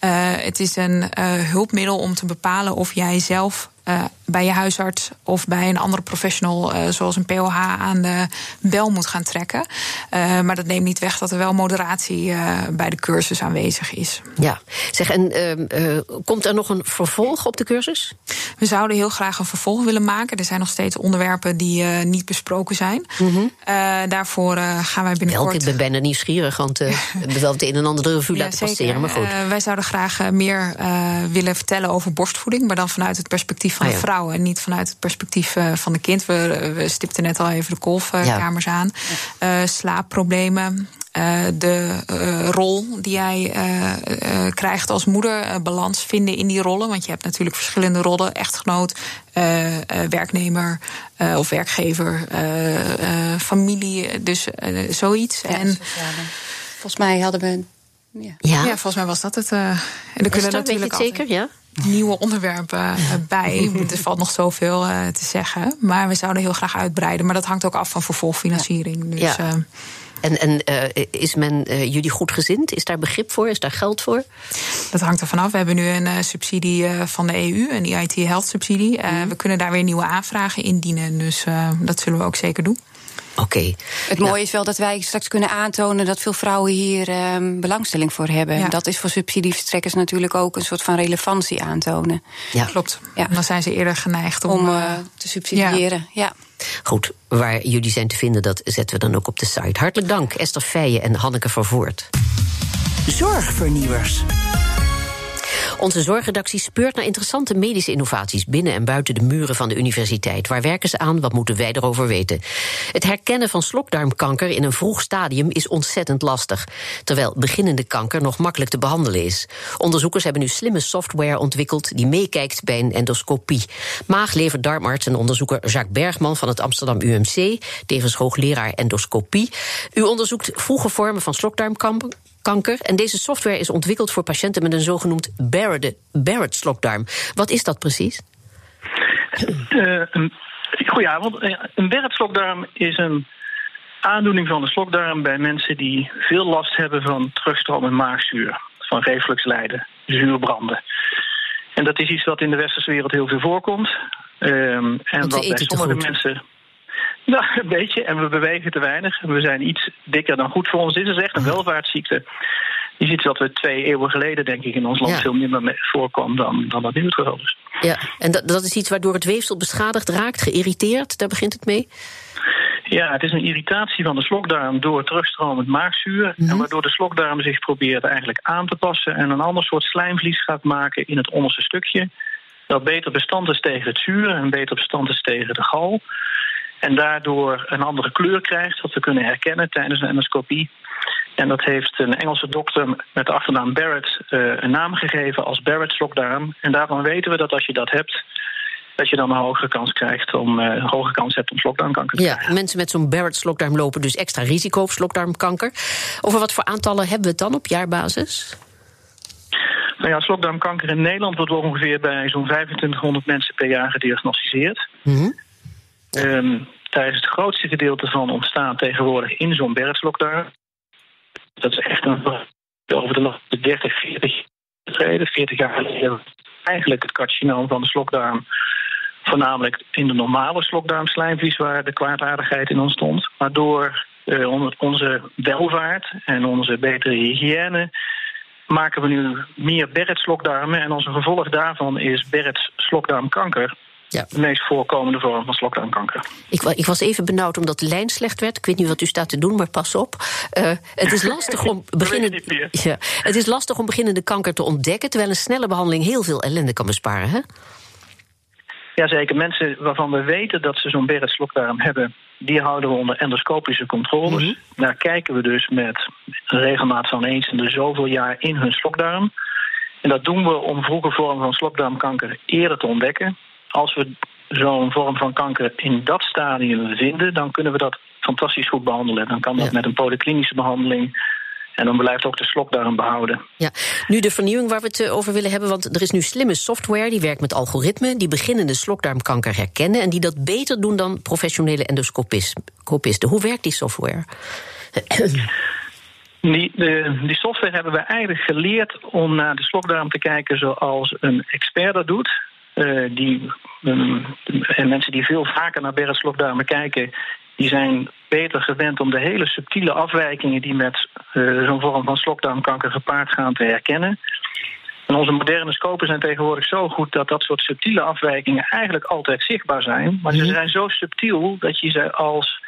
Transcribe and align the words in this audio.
Uh, 0.00 0.10
het 0.36 0.60
is 0.60 0.76
een 0.76 1.04
hulpmiddel 1.50 1.98
om 1.98 2.14
te 2.14 2.26
bepalen 2.26 2.74
of 2.74 2.92
jij 2.92 3.18
zelf 3.18 3.70
uh, 3.88 4.04
bij 4.26 4.44
je 4.44 4.50
huisarts 4.50 5.10
of 5.22 5.46
bij 5.46 5.68
een 5.68 5.78
andere 5.78 6.02
professional, 6.02 6.74
uh, 6.74 6.88
zoals 6.88 7.16
een 7.16 7.24
POH, 7.24 7.56
aan 7.80 8.02
de 8.02 8.26
bel 8.60 8.90
moet 8.90 9.06
gaan 9.06 9.22
trekken. 9.22 9.66
Uh, 10.14 10.40
maar 10.40 10.54
dat 10.54 10.66
neemt 10.66 10.84
niet 10.84 10.98
weg 10.98 11.18
dat 11.18 11.30
er 11.30 11.38
wel 11.38 11.52
moderatie 11.52 12.34
bij 12.70 12.90
de 12.90 12.96
cursus 12.96 13.42
aanwezig 13.42 13.94
is. 13.94 14.22
Ja, 14.40 14.60
zeg, 14.90 15.10
en 15.10 15.32
ehm, 15.32 16.00
komt 16.24 16.44
er 16.44 16.54
nog 16.54 16.68
een 16.68 16.84
vervolg 16.84 17.46
op 17.46 17.56
de 17.56 17.64
cursus? 17.64 18.12
We 18.58 18.66
zouden 18.66 18.96
heel 18.96 19.08
graag 19.08 19.38
een 19.38 19.44
vervolg 19.44 19.84
willen 19.84 20.04
maken. 20.04 20.36
Er 20.36 20.44
zijn 20.44 20.58
nog 20.58 20.68
steeds 20.68 20.96
onderwerpen 20.96 21.56
die 21.56 21.84
niet 21.84 22.24
besproken 22.24 22.76
zijn. 22.76 23.06
Mm 23.18 23.28
-hmm. 23.28 23.50
daarvoor 24.08 24.56
gaan 24.82 25.04
wij 25.04 25.14
binnenkort. 25.14 25.50
Welke, 25.52 25.56
ik 25.56 25.64
ben 25.64 25.76
bijna 25.76 25.98
nieuwsgierig, 25.98 26.56
want 26.56 26.78
we 26.78 26.94
hebben 27.18 27.40
wel 27.40 27.52
het 27.52 27.62
een 27.62 27.74
en 27.74 27.86
ander 27.86 28.04
de 28.04 28.14
revue 28.14 28.36
laten 28.36 28.58
passeren. 28.58 29.00
Maar 29.00 29.10
goed. 29.10 29.26
wij 29.48 29.60
zouden 29.60 29.84
graag 29.84 30.30
meer 30.30 30.74
willen 31.30 31.56
vertellen 31.56 31.90
over 31.90 32.12
borstvoeding, 32.12 32.66
maar 32.66 32.76
dan 32.76 32.88
vanuit 32.88 33.16
het 33.16 33.28
perspectief 33.28 33.76
van 33.76 33.86
de 33.86 33.92
ah, 33.92 33.98
vrouw 34.16 34.30
en 34.30 34.42
niet 34.42 34.60
vanuit 34.60 34.88
het 34.88 34.98
perspectief 34.98 35.56
uh, 35.56 35.74
van 35.74 35.92
de 35.92 35.98
kind. 35.98 36.26
We, 36.26 36.72
we 36.74 36.88
stipten 36.88 37.22
net 37.22 37.40
al 37.40 37.50
even 37.50 37.74
de 37.74 37.80
kolfkamers 37.80 38.64
ja. 38.64 38.72
aan. 38.72 38.90
Uh, 39.40 39.66
slaapproblemen. 39.66 40.88
Uh, 41.12 41.44
de 41.54 42.00
rol 42.50 43.00
die 43.00 43.12
jij 43.12 43.52
krijgt 44.54 44.90
als 44.90 45.04
moeder, 45.04 45.62
balans 45.62 46.04
vinden 46.04 46.36
in 46.36 46.46
die 46.46 46.62
rollen. 46.62 46.88
Want 46.88 47.04
je 47.04 47.10
hebt 47.10 47.24
natuurlijk 47.24 47.56
verschillende 47.56 48.02
rollen: 48.02 48.32
echtgenoot, 48.32 48.94
werknemer 50.08 50.78
of 51.36 51.48
werkgever, 51.48 52.28
familie, 53.38 54.22
dus 54.22 54.46
zoiets. 54.90 55.40
Ja, 55.40 55.48
en 55.48 55.78
volgens 56.70 56.96
mij 56.96 57.20
hadden 57.20 57.40
we. 57.40 57.64
Ja. 58.20 58.34
ja. 58.38 58.64
volgens 58.64 58.94
mij 58.94 59.06
was 59.06 59.20
dat 59.20 59.34
het. 59.34 59.52
en 59.52 59.78
dan 60.14 60.30
kunnen 60.30 60.52
natuurlijk 60.52 60.92
het 60.92 61.02
zeker, 61.02 61.28
ja? 61.28 61.48
Nieuwe 61.84 62.18
onderwerpen 62.18 62.78
eh, 62.78 62.96
bij. 63.28 63.70
er 63.90 63.98
valt 63.98 64.18
nog 64.18 64.30
zoveel 64.30 64.88
uh, 64.88 65.06
te 65.06 65.24
zeggen. 65.24 65.76
Maar 65.80 66.08
we 66.08 66.14
zouden 66.14 66.42
heel 66.42 66.52
graag 66.52 66.76
uitbreiden. 66.76 67.26
Maar 67.26 67.34
dat 67.34 67.44
hangt 67.44 67.64
ook 67.64 67.74
af 67.74 67.90
van 67.90 68.02
vervolgfinanciering. 68.02 69.10
Dus, 69.10 69.20
ja. 69.20 69.36
Uh, 69.38 69.54
en, 70.20 70.40
en 70.40 70.60
uh, 70.70 71.04
is 71.10 71.34
men 71.34 71.72
uh, 71.72 71.92
jullie 71.92 72.10
goed 72.10 72.32
gezind? 72.32 72.72
Is 72.74 72.84
daar 72.84 72.98
begrip 72.98 73.30
voor? 73.30 73.48
Is 73.48 73.58
daar 73.58 73.70
geld 73.70 74.00
voor? 74.00 74.24
Dat 74.90 75.00
hangt 75.00 75.20
er 75.20 75.26
vanaf. 75.26 75.50
We 75.50 75.56
hebben 75.56 75.74
nu 75.74 75.88
een 75.88 76.06
uh, 76.06 76.12
subsidie 76.20 76.86
van 77.04 77.26
de 77.26 77.34
EU, 77.34 77.68
een 77.70 77.84
EIT 77.84 78.14
Health 78.14 78.46
subsidie. 78.46 79.00
Mm. 79.02 79.28
We 79.28 79.34
kunnen 79.36 79.58
daar 79.58 79.70
weer 79.70 79.82
nieuwe 79.82 80.04
aanvragen 80.04 80.62
indienen. 80.62 81.18
Dus 81.18 81.44
dat 81.80 82.00
zullen 82.00 82.18
we 82.18 82.24
ook 82.24 82.36
zeker 82.36 82.62
doen. 82.62 82.78
Oké. 83.36 83.74
Het 84.08 84.18
mooie 84.18 84.42
is 84.42 84.50
wel 84.50 84.64
dat 84.64 84.76
wij 84.76 85.00
straks 85.00 85.28
kunnen 85.28 85.48
aantonen 85.48 86.06
dat 86.06 86.20
veel 86.20 86.32
vrouwen 86.32 86.72
hier 86.72 87.34
um, 87.34 87.60
belangstelling 87.60 88.12
voor 88.12 88.28
hebben. 88.28 88.58
Ja. 88.58 88.68
Dat 88.68 88.86
is 88.86 88.98
voor 88.98 89.10
subsidieverstrekkers 89.10 89.94
natuurlijk 89.94 90.34
ook 90.34 90.56
een 90.56 90.64
soort 90.64 90.82
van 90.82 90.96
relevantie 90.96 91.62
aantonen. 91.62 92.22
Ja, 92.52 92.64
klopt. 92.64 93.00
Ja. 93.14 93.26
Dan 93.26 93.44
zijn 93.44 93.62
ze 93.62 93.74
eerder 93.74 93.96
geneigd 93.96 94.44
om, 94.44 94.50
om 94.50 94.68
uh, 94.68 94.92
te 95.16 95.28
subsidiëren. 95.28 96.08
Ja. 96.12 96.32
Goed, 96.82 97.10
waar 97.28 97.66
jullie 97.66 97.90
zijn 97.90 98.08
te 98.08 98.16
vinden, 98.16 98.42
dat 98.42 98.60
zetten 98.64 98.98
we 98.98 99.06
dan 99.06 99.16
ook 99.16 99.28
op 99.28 99.38
de 99.38 99.46
site. 99.46 99.80
Hartelijk 99.80 100.08
dank, 100.08 100.34
Esther 100.34 100.62
Feijen 100.62 101.02
en 101.02 101.14
Hanneke 101.14 101.48
Vervoort. 101.48 102.10
Zorgvernieuwers. 103.06 104.22
Onze 105.78 106.02
zorgredactie 106.02 106.60
speurt 106.60 106.96
naar 106.96 107.04
interessante 107.04 107.54
medische 107.54 107.92
innovaties 107.92 108.44
binnen 108.44 108.72
en 108.72 108.84
buiten 108.84 109.14
de 109.14 109.20
muren 109.20 109.54
van 109.54 109.68
de 109.68 109.76
universiteit. 109.76 110.48
Waar 110.48 110.62
werken 110.62 110.88
ze 110.88 110.98
aan? 110.98 111.20
Wat 111.20 111.32
moeten 111.32 111.56
wij 111.56 111.72
erover 111.72 112.06
weten? 112.06 112.40
Het 112.92 113.04
herkennen 113.04 113.48
van 113.48 113.62
slokdarmkanker 113.62 114.48
in 114.48 114.64
een 114.64 114.72
vroeg 114.72 115.00
stadium 115.00 115.50
is 115.50 115.68
ontzettend 115.68 116.22
lastig, 116.22 116.68
terwijl 117.04 117.34
beginnende 117.36 117.84
kanker 117.84 118.22
nog 118.22 118.38
makkelijk 118.38 118.70
te 118.70 118.78
behandelen 118.78 119.24
is. 119.24 119.48
Onderzoekers 119.78 120.24
hebben 120.24 120.42
nu 120.42 120.48
slimme 120.48 120.80
software 120.80 121.38
ontwikkeld 121.38 121.96
die 121.96 122.06
meekijkt 122.06 122.64
bij 122.64 122.78
een 122.78 122.92
endoscopie. 122.92 123.64
Maag, 124.06 124.34
lever, 124.34 124.60
darmarts 124.60 125.06
en 125.06 125.16
onderzoeker 125.16 125.68
Jacques 125.68 125.92
Bergman 125.92 126.36
van 126.36 126.48
het 126.48 126.60
Amsterdam 126.60 127.00
UMC, 127.00 127.58
tevens 127.86 128.14
hoogleraar 128.14 128.70
endoscopie. 128.70 129.50
U 129.92 130.02
onderzoekt 130.02 130.50
vroege 130.54 130.88
vormen 130.88 131.22
van 131.22 131.34
slokdarmkanker 131.34 132.08
kanker. 132.50 132.78
En 132.80 132.96
deze 132.96 133.18
software 133.18 133.58
is 133.58 133.70
ontwikkeld 133.70 134.10
voor 134.10 134.22
patiënten 134.22 134.62
met 134.62 134.72
een 134.72 134.80
zogenoemd 134.80 135.34
Barrett-slokdarm. 136.12 137.04
Wat 137.34 137.50
is 137.50 137.62
dat 137.64 137.78
precies? 137.78 138.22
Uh, 139.70 140.02
een, 140.10 140.32
goedenavond. 140.86 141.38
Eh, 141.38 141.58
een 141.74 141.88
Barrett-slokdarm 141.88 142.66
is 142.72 142.98
een 142.98 143.26
aandoening 144.00 144.48
van 144.48 144.60
de 144.60 144.66
slokdarm 144.66 145.22
bij 145.22 145.38
mensen 145.38 145.76
die 145.76 146.10
veel 146.18 146.46
last 146.46 146.76
hebben 146.76 147.02
van 147.02 147.30
terugstromend 147.32 147.92
maagzuur, 147.92 148.60
van 148.78 149.00
refluxlijden, 149.00 149.86
zuurbranden. 150.06 150.82
En 151.74 151.84
dat 151.84 152.00
is 152.00 152.08
iets 152.08 152.24
wat 152.24 152.40
in 152.40 152.50
de 152.50 152.56
westerse 152.56 152.90
wereld 152.90 153.12
heel 153.12 153.28
veel 153.28 153.40
voorkomt. 153.40 153.88
Um, 154.38 155.00
en 155.04 155.20
wat 155.20 155.48
bij 155.48 155.56
sommige 155.56 155.94
mensen. 155.94 156.42
Nou, 157.24 157.44
een 157.54 157.68
beetje. 157.68 158.04
En 158.04 158.20
we 158.20 158.28
bewegen 158.28 158.70
te 158.70 158.78
weinig. 158.78 159.20
We 159.20 159.40
zijn 159.40 159.68
iets 159.68 159.90
dikker 160.04 160.36
dan 160.36 160.50
goed 160.50 160.68
voor 160.68 160.80
ons. 160.80 160.94
Dit 160.94 161.06
is 161.06 161.16
echt 161.16 161.36
een 161.36 161.44
welvaartsziekte. 161.44 162.24
Je 162.98 163.06
ziet 163.06 163.22
dat 163.22 163.38
we 163.38 163.52
twee 163.52 163.84
eeuwen 163.84 164.10
geleden, 164.10 164.44
denk 164.44 164.62
ik, 164.64 164.74
in 164.74 164.86
ons 164.86 165.00
land 165.00 165.20
veel 165.20 165.32
minder 165.32 165.88
voorkwam 165.92 166.36
dan, 166.36 166.64
dan 166.68 166.82
dat 166.82 166.94
nu 166.94 167.04
het 167.04 167.14
geval 167.14 167.38
is. 167.42 167.56
Ja, 167.80 167.96
en 168.18 168.30
dat, 168.30 168.48
dat 168.48 168.62
is 168.62 168.76
iets 168.76 168.90
waardoor 168.90 169.14
het 169.14 169.24
weefsel 169.24 169.56
beschadigd 169.56 170.08
raakt, 170.08 170.42
geïrriteerd, 170.42 171.18
daar 171.18 171.28
begint 171.28 171.52
het 171.52 171.66
mee? 171.66 171.88
Ja, 172.88 173.12
het 173.12 173.22
is 173.22 173.32
een 173.32 173.44
irritatie 173.44 174.04
van 174.04 174.16
de 174.16 174.22
slokdarm 174.22 174.80
door 174.80 175.04
terugstromend 175.04 175.68
maagzuur. 175.68 176.34
En 176.36 176.44
mhm. 176.44 176.56
waardoor 176.56 176.82
de 176.82 176.90
slokdarm 176.90 177.40
zich 177.40 177.58
probeert 177.58 178.04
eigenlijk 178.04 178.38
aan 178.42 178.66
te 178.66 178.76
passen 178.76 179.14
en 179.14 179.30
een 179.30 179.40
ander 179.40 179.64
soort 179.64 179.82
slijmvlies 179.82 180.44
gaat 180.44 180.64
maken 180.64 181.06
in 181.06 181.16
het 181.16 181.30
onderste 181.30 181.62
stukje. 181.62 182.08
Dat 182.66 182.84
beter 182.84 183.10
bestand 183.10 183.48
is 183.48 183.60
tegen 183.60 183.88
het 183.88 183.98
zuur 183.98 184.30
en 184.30 184.50
beter 184.50 184.74
bestand 184.74 185.08
is 185.08 185.20
tegen 185.20 185.54
de 185.54 185.62
gal. 185.62 186.00
En 186.80 186.94
daardoor 186.94 187.64
een 187.66 187.82
andere 187.82 188.12
kleur 188.12 188.40
krijgt, 188.40 188.80
wat 188.80 188.94
we 188.94 189.00
kunnen 189.00 189.24
herkennen 189.24 189.70
tijdens 189.70 190.00
een 190.00 190.08
endoscopie. 190.08 190.70
En 191.34 191.48
dat 191.48 191.64
heeft 191.64 191.98
een 191.98 192.14
Engelse 192.14 192.48
dokter 192.48 192.86
met 193.12 193.26
de 193.26 193.32
achternaam 193.32 193.72
Barrett 193.72 194.20
uh, 194.30 194.52
een 194.56 194.70
naam 194.70 194.94
gegeven 194.94 195.44
als 195.44 195.62
Barrett-slokdarm. 195.62 196.54
En 196.60 196.72
daarvan 196.72 197.02
weten 197.02 197.30
we 197.30 197.36
dat 197.36 197.52
als 197.52 197.66
je 197.66 197.72
dat 197.72 197.90
hebt, 197.90 198.24
dat 198.94 199.08
je 199.08 199.16
dan 199.16 199.30
een 199.30 199.36
hogere 199.36 199.68
kans 199.68 199.92
krijgt 199.92 200.34
om 200.34 200.58
uh, 200.58 200.64
een 200.64 200.88
hogere 200.88 201.12
kans 201.12 201.34
hebt 201.34 201.50
om 201.50 201.58
slokdarmkanker 201.58 202.16
te 202.16 202.24
ja, 202.24 202.32
krijgen. 202.32 202.54
Mensen 202.54 202.78
met 202.78 202.90
zo'n 202.90 203.08
Barrett-slokdarm 203.08 203.76
lopen 203.76 204.00
dus 204.00 204.14
extra 204.14 204.42
risico 204.42 204.80
op 204.80 204.90
slokdarmkanker. 204.90 205.72
Over 206.20 206.38
wat 206.38 206.52
voor 206.52 206.64
aantallen 206.64 207.02
hebben 207.02 207.22
we 207.22 207.28
het 207.28 207.38
dan 207.38 207.54
op 207.54 207.66
jaarbasis? 207.66 208.58
Nou 209.98 210.10
ja, 210.10 210.20
slokdarmkanker 210.20 210.90
in 210.90 211.00
Nederland 211.02 211.36
wordt 211.36 211.52
ongeveer 211.52 212.00
bij 212.00 212.28
zo'n 212.28 212.44
2500 212.46 213.26
mensen 213.26 213.54
per 213.54 213.68
jaar 213.68 213.90
gediagnosticeerd. 213.90 214.88
Mm 215.02 215.44
daar 216.90 217.08
is 217.08 217.14
het 217.14 217.26
grootste 217.26 217.68
gedeelte 217.68 218.10
van 218.10 218.30
ontstaan 218.30 218.76
tegenwoordig 218.76 219.38
in 219.38 219.54
zo'n 219.54 219.72
bergslokdarm. 219.72 220.46
Dat 221.54 221.72
is 221.72 221.78
echt 221.78 222.04
een 222.04 222.22
over 222.94 223.14
de 223.14 223.20
laatste 223.20 223.60
30, 223.60 224.00
40 224.00 224.34
jaar 224.34 225.26
40 225.26 225.58
jaar 225.58 225.74
geleden. 225.74 226.20
Eigenlijk 226.64 227.02
het 227.02 227.12
carcinoom 227.12 227.68
van 227.68 227.80
de 227.80 227.86
slokdarm. 227.86 228.46
Voornamelijk 229.22 229.82
in 229.90 230.06
de 230.06 230.12
normale 230.12 230.62
slokdarmslijmvlies 230.62 231.56
waar 231.56 231.84
de 231.84 231.92
kwaadaardigheid 231.92 232.70
in 232.70 232.78
ontstond. 232.78 233.30
Maar 233.38 233.52
door 233.52 234.06
uh, 234.24 234.72
onze 234.78 235.22
welvaart 235.34 236.14
en 236.24 236.44
onze 236.44 236.78
betere 236.78 237.14
hygiëne 237.14 237.90
maken 238.66 239.02
we 239.02 239.08
nu 239.08 239.36
meer 239.54 239.88
Barrett's-slokdarmen. 239.88 240.80
En 240.80 240.92
als 240.92 241.06
een 241.06 241.14
gevolg 241.14 241.48
daarvan 241.48 241.98
is 241.98 242.28
Barrett's 242.28 242.72
slokdarmkanker 242.76 243.76
ja. 244.08 244.26
de 244.28 244.38
meest 244.38 244.66
voorkomende 244.66 245.20
vorm 245.20 245.44
van 245.44 245.54
slokdarmkanker. 245.54 246.26
Ik, 246.50 246.62
ik, 246.62 246.86
was 246.86 247.00
even 247.00 247.24
benauwd 247.24 247.58
omdat 247.58 247.78
de 247.78 247.86
lijn 247.86 248.08
slecht 248.08 248.40
werd. 248.40 248.56
Ik 248.56 248.66
weet 248.66 248.76
niet 248.76 248.88
wat 248.88 249.00
u 249.00 249.06
staat 249.06 249.28
te 249.28 249.38
doen, 249.38 249.56
maar 249.56 249.70
pas 249.70 249.94
op. 249.94 250.14
Uh, 250.58 250.64
het, 250.94 251.12
is 251.12 251.22
lastig 251.22 251.64
om 251.64 251.84
beginnen, 251.98 252.42
ja, 252.70 252.96
het 253.22 253.36
is 253.36 253.46
lastig 253.46 253.78
om 253.78 253.86
beginnende 253.86 254.22
kanker 254.22 254.54
te 254.54 254.62
ontdekken... 254.62 255.10
terwijl 255.10 255.30
een 255.30 255.36
snelle 255.36 255.66
behandeling 255.66 256.04
heel 256.04 256.22
veel 256.22 256.42
ellende 256.42 256.72
kan 256.72 256.86
besparen, 256.86 257.28
hè? 257.28 257.40
Jazeker, 258.94 259.36
mensen 259.36 259.76
waarvan 259.78 260.10
we 260.10 260.22
weten 260.22 260.62
dat 260.62 260.78
ze 260.78 260.90
zo'n 260.90 261.06
Barrett's 261.06 261.34
slokdarm 261.34 261.80
hebben... 261.80 262.14
die 262.38 262.60
houden 262.60 262.90
we 262.90 262.96
onder 262.96 263.16
endoscopische 263.16 263.86
controles. 263.86 264.42
Mm 264.42 264.56
Daar 264.76 264.96
kijken 264.96 265.34
we 265.34 265.42
dus 265.42 265.68
met 265.68 266.08
regelmaat 266.46 267.08
van 267.08 267.24
eens 267.24 267.48
in 267.48 267.56
de 267.56 267.70
zoveel 267.70 268.06
jaar 268.06 268.36
in 268.38 268.56
hun 268.56 268.72
slokdarm... 268.72 269.32
En 270.00 270.12
dat 270.12 270.24
doen 270.24 270.44
we 270.44 270.54
om 270.54 270.82
vroege 270.82 271.10
vormen 271.10 271.42
van 271.42 271.52
slokdarmkanker 271.52 272.38
eerder 272.44 272.78
te 272.78 272.86
ontdekken 272.86 273.36
als 273.68 273.94
we 273.94 274.10
zo'n 274.48 274.92
vorm 274.92 275.16
van 275.16 275.32
kanker 275.32 275.72
in 275.76 276.04
dat 276.04 276.22
stadium 276.22 276.96
vinden, 276.96 277.34
dan 277.34 277.50
kunnen 277.50 277.72
we 277.72 277.78
dat 277.78 277.98
fantastisch 278.20 278.68
goed 278.68 278.84
behandelen. 278.84 279.28
Dan 279.28 279.40
kan 279.40 279.56
dat 279.56 279.72
met 279.72 279.84
een 279.84 279.94
polyklinische 279.94 280.54
behandeling. 280.54 281.34
En 281.74 281.84
dan 281.84 281.96
blijft 281.96 282.24
ook 282.24 282.36
de 282.36 282.44
slokdarm 282.44 282.96
behouden. 282.96 283.40
Ja, 283.56 283.70
nu 284.06 284.20
de 284.20 284.30
vernieuwing 284.30 284.70
waar 284.70 284.80
we 284.80 284.86
het 284.86 285.00
eh, 285.00 285.16
over 285.16 285.32
willen 285.32 285.50
hebben. 285.50 285.68
Want 285.68 285.94
er 285.96 286.02
is 286.02 286.10
nu 286.10 286.20
slimme 286.20 286.54
software 286.54 287.10
die 287.10 287.20
werkt 287.20 287.40
met 287.40 287.54
algoritmen. 287.54 288.18
die 288.18 288.28
beginnende 288.28 288.74
slokdarmkanker 288.74 289.56
herkennen. 289.56 290.00
en 290.00 290.10
die 290.10 290.20
dat 290.20 290.44
beter 290.44 290.80
doen 290.80 290.96
dan 290.96 291.22
professionele 291.22 291.84
endoscopisten. 291.84 293.28
Hoe 293.28 293.40
werkt 293.40 293.62
die 293.62 293.72
software? 293.72 294.24
Die, 296.40 296.72
de, 296.74 297.18
die 297.26 297.36
software 297.36 297.74
hebben 297.74 297.92
we 297.92 297.98
eigenlijk 297.98 298.40
geleerd 298.40 298.98
om 299.04 299.34
naar 299.34 299.56
de 299.56 299.62
slokdarm 299.62 300.08
te 300.08 300.18
kijken 300.18 300.58
zoals 300.58 301.16
een 301.20 301.44
expert 301.48 301.94
dat 301.94 302.06
doet. 302.06 302.30
Uh, 302.76 303.10
die, 303.10 303.52
um, 303.82 304.26
en 304.66 304.88
mensen 304.88 305.12
die 305.12 305.24
veel 305.24 305.44
vaker 305.44 305.82
naar 305.82 305.92
bergslokdarmen 305.92 306.64
kijken, 306.64 307.12
die 307.56 307.68
zijn 307.68 308.08
beter 308.28 308.60
gewend 308.62 309.00
om 309.00 309.10
de 309.10 309.20
hele 309.20 309.46
subtiele 309.46 309.92
afwijkingen 309.92 310.62
die 310.62 310.74
met 310.74 311.08
uh, 311.34 311.66
zo'n 311.66 311.80
vorm 311.80 312.04
van 312.04 312.16
slokdarmkanker 312.16 312.90
gepaard 312.90 313.32
gaan 313.32 313.52
te 313.52 313.64
herkennen. 313.64 314.18
En 315.06 315.14
onze 315.14 315.32
moderne 315.32 315.72
scopen 315.72 316.06
zijn 316.06 316.20
tegenwoordig 316.20 316.64
zo 316.64 316.88
goed 316.88 317.12
dat 317.12 317.28
dat 317.28 317.42
soort 317.42 317.60
subtiele 317.60 318.00
afwijkingen 318.00 318.66
eigenlijk 318.70 319.04
altijd 319.04 319.42
zichtbaar 319.42 319.82
zijn. 319.82 320.18
Maar 320.22 320.32
ze 320.32 320.42
mhm. 320.42 320.52
zijn 320.52 320.68
zo 320.68 320.88
subtiel 320.88 321.56
dat 321.58 321.78
je 321.80 321.90
ze 321.90 322.12
als 322.12 322.60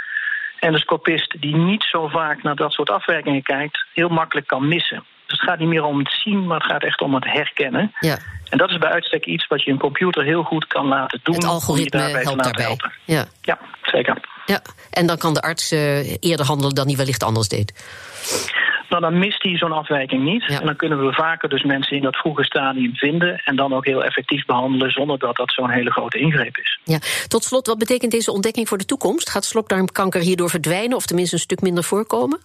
endoscopist 0.58 1.40
die 1.40 1.56
niet 1.56 1.82
zo 1.82 2.08
vaak 2.08 2.42
naar 2.42 2.56
dat 2.56 2.72
soort 2.72 2.90
afwijkingen 2.90 3.42
kijkt, 3.42 3.86
heel 3.92 4.08
makkelijk 4.08 4.46
kan 4.46 4.68
missen. 4.68 5.04
Dus 5.28 5.40
het 5.40 5.48
gaat 5.48 5.58
niet 5.58 5.68
meer 5.68 5.84
om 5.84 5.98
het 5.98 6.20
zien, 6.22 6.46
maar 6.46 6.58
het 6.58 6.70
gaat 6.70 6.82
echt 6.82 7.00
om 7.00 7.14
het 7.14 7.24
herkennen. 7.24 7.92
Ja. 8.00 8.18
En 8.48 8.58
dat 8.58 8.70
is 8.70 8.78
bij 8.78 8.90
uitstek 8.90 9.26
iets 9.26 9.46
wat 9.46 9.62
je 9.62 9.70
een 9.70 9.78
computer 9.78 10.24
heel 10.24 10.42
goed 10.42 10.66
kan 10.66 10.86
laten 10.86 11.20
doen. 11.22 11.34
Het 11.34 11.44
algoritme 11.44 12.00
daarbij 12.00 12.22
helpt 12.22 12.42
daarbij. 12.42 12.64
Helpen. 12.64 12.92
Ja. 13.04 13.24
ja, 13.42 13.58
zeker. 13.82 14.20
Ja. 14.46 14.60
En 14.90 15.06
dan 15.06 15.18
kan 15.18 15.34
de 15.34 15.40
arts 15.40 15.72
uh, 15.72 16.16
eerder 16.20 16.46
handelen 16.46 16.74
dan 16.74 16.86
hij 16.86 16.96
wellicht 16.96 17.22
anders 17.22 17.48
deed. 17.48 17.72
Nou, 18.88 19.02
dan 19.02 19.18
mist 19.18 19.42
hij 19.42 19.56
zo'n 19.56 19.72
afwijking 19.72 20.24
niet. 20.24 20.44
En 20.48 20.66
dan 20.66 20.76
kunnen 20.76 21.06
we 21.06 21.12
vaker 21.12 21.48
dus 21.48 21.62
mensen 21.62 21.96
in 21.96 22.02
dat 22.02 22.16
vroege 22.16 22.44
stadium 22.44 22.94
vinden... 22.94 23.42
en 23.44 23.56
dan 23.56 23.74
ook 23.74 23.86
heel 23.86 24.04
effectief 24.04 24.44
behandelen 24.44 24.90
zonder 24.90 25.18
dat 25.18 25.36
dat 25.36 25.52
zo'n 25.52 25.70
hele 25.70 25.90
grote 25.90 26.18
ingreep 26.18 26.56
is. 26.56 26.80
Ja. 26.84 26.98
Tot 27.28 27.44
slot, 27.44 27.66
wat 27.66 27.78
betekent 27.78 28.12
deze 28.12 28.32
ontdekking 28.32 28.68
voor 28.68 28.78
de 28.78 28.84
toekomst? 28.84 29.30
Gaat 29.30 29.44
slokdarmkanker 29.44 30.20
hierdoor 30.20 30.50
verdwijnen 30.50 30.96
of 30.96 31.06
tenminste 31.06 31.34
een 31.34 31.40
stuk 31.40 31.60
minder 31.60 31.84
voorkomen? 31.84 32.40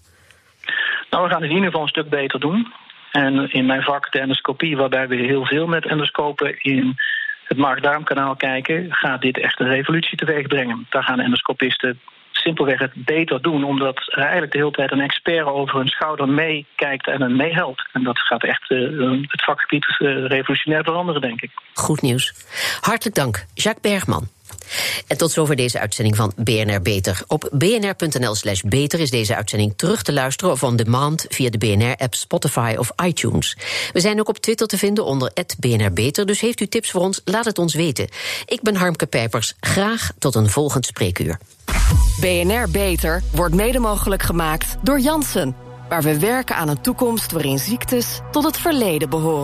Nou, 1.09 1.23
we 1.23 1.29
gaan 1.29 1.41
het 1.41 1.49
in 1.49 1.55
ieder 1.55 1.65
geval 1.65 1.81
een 1.81 1.87
stuk 1.87 2.09
beter 2.09 2.39
doen. 2.39 2.73
En 3.11 3.51
in 3.51 3.65
mijn 3.65 3.83
vak, 3.83 4.11
de 4.11 4.19
endoscopie, 4.19 4.77
waarbij 4.77 5.07
we 5.07 5.15
heel 5.15 5.45
veel 5.45 5.67
met 5.67 5.85
endoscopen 5.85 6.59
in 6.61 6.95
het 7.43 7.57
maag-darmkanaal 7.57 8.35
kijken, 8.35 8.87
gaat 8.89 9.21
dit 9.21 9.39
echt 9.39 9.59
een 9.59 9.67
revolutie 9.67 10.17
teweeg 10.17 10.47
brengen. 10.47 10.87
Daar 10.89 11.03
gaan 11.03 11.19
endoscopisten 11.19 11.99
simpelweg 12.31 12.79
het 12.79 12.91
beter 12.95 13.41
doen, 13.41 13.63
omdat 13.63 13.95
er 14.05 14.21
eigenlijk 14.21 14.51
de 14.51 14.57
hele 14.57 14.71
tijd 14.71 14.91
een 14.91 15.01
expert 15.01 15.45
over 15.45 15.77
hun 15.77 15.87
schouder 15.87 16.29
meekijkt 16.29 17.07
en 17.07 17.21
hen 17.21 17.35
meehelpt. 17.35 17.89
En 17.91 18.03
dat 18.03 18.19
gaat 18.19 18.43
echt 18.43 18.69
uh, 18.69 19.21
het 19.27 19.43
vakgebied 19.43 19.85
uh, 19.99 20.25
revolutionair 20.25 20.83
veranderen, 20.83 21.21
denk 21.21 21.41
ik. 21.41 21.51
Goed 21.73 22.01
nieuws. 22.01 22.33
Hartelijk 22.81 23.15
dank, 23.15 23.45
Jacques 23.53 23.91
Bergman. 23.91 24.27
En 25.07 25.17
tot 25.17 25.31
zover 25.31 25.55
deze 25.55 25.79
uitzending 25.79 26.15
van 26.15 26.33
BNR 26.35 26.81
Beter. 26.81 27.23
Op 27.27 27.49
bnr.nl 27.51 28.35
slash 28.35 28.61
beter 28.61 28.99
is 28.99 29.09
deze 29.09 29.35
uitzending 29.35 29.73
terug 29.75 30.03
te 30.03 30.13
luisteren 30.13 30.53
of 30.53 30.63
on 30.63 30.75
demand 30.75 31.25
via 31.29 31.49
de 31.49 31.57
BNR-app 31.57 32.13
Spotify 32.13 32.75
of 32.77 32.91
iTunes. 33.03 33.57
We 33.93 33.99
zijn 33.99 34.19
ook 34.19 34.29
op 34.29 34.37
Twitter 34.37 34.67
te 34.67 34.77
vinden 34.77 35.05
onder 35.05 35.31
BNR 35.59 35.93
Beter, 35.93 36.25
dus 36.25 36.39
heeft 36.39 36.59
u 36.59 36.67
tips 36.67 36.91
voor 36.91 37.01
ons, 37.01 37.21
laat 37.25 37.45
het 37.45 37.59
ons 37.59 37.73
weten. 37.73 38.07
Ik 38.45 38.61
ben 38.61 38.75
Harmke 38.75 39.05
Pijpers, 39.05 39.53
graag 39.59 40.11
tot 40.19 40.35
een 40.35 40.49
volgend 40.49 40.85
spreekuur. 40.85 41.37
BNR 42.19 42.69
Beter 42.71 43.23
wordt 43.31 43.55
mede 43.55 43.79
mogelijk 43.79 44.23
gemaakt 44.23 44.75
door 44.81 44.99
Janssen, 44.99 45.55
waar 45.89 46.01
we 46.01 46.19
werken 46.19 46.55
aan 46.55 46.69
een 46.69 46.81
toekomst 46.81 47.31
waarin 47.31 47.59
ziektes 47.59 48.19
tot 48.31 48.43
het 48.43 48.57
verleden 48.57 49.09
behoren. 49.09 49.41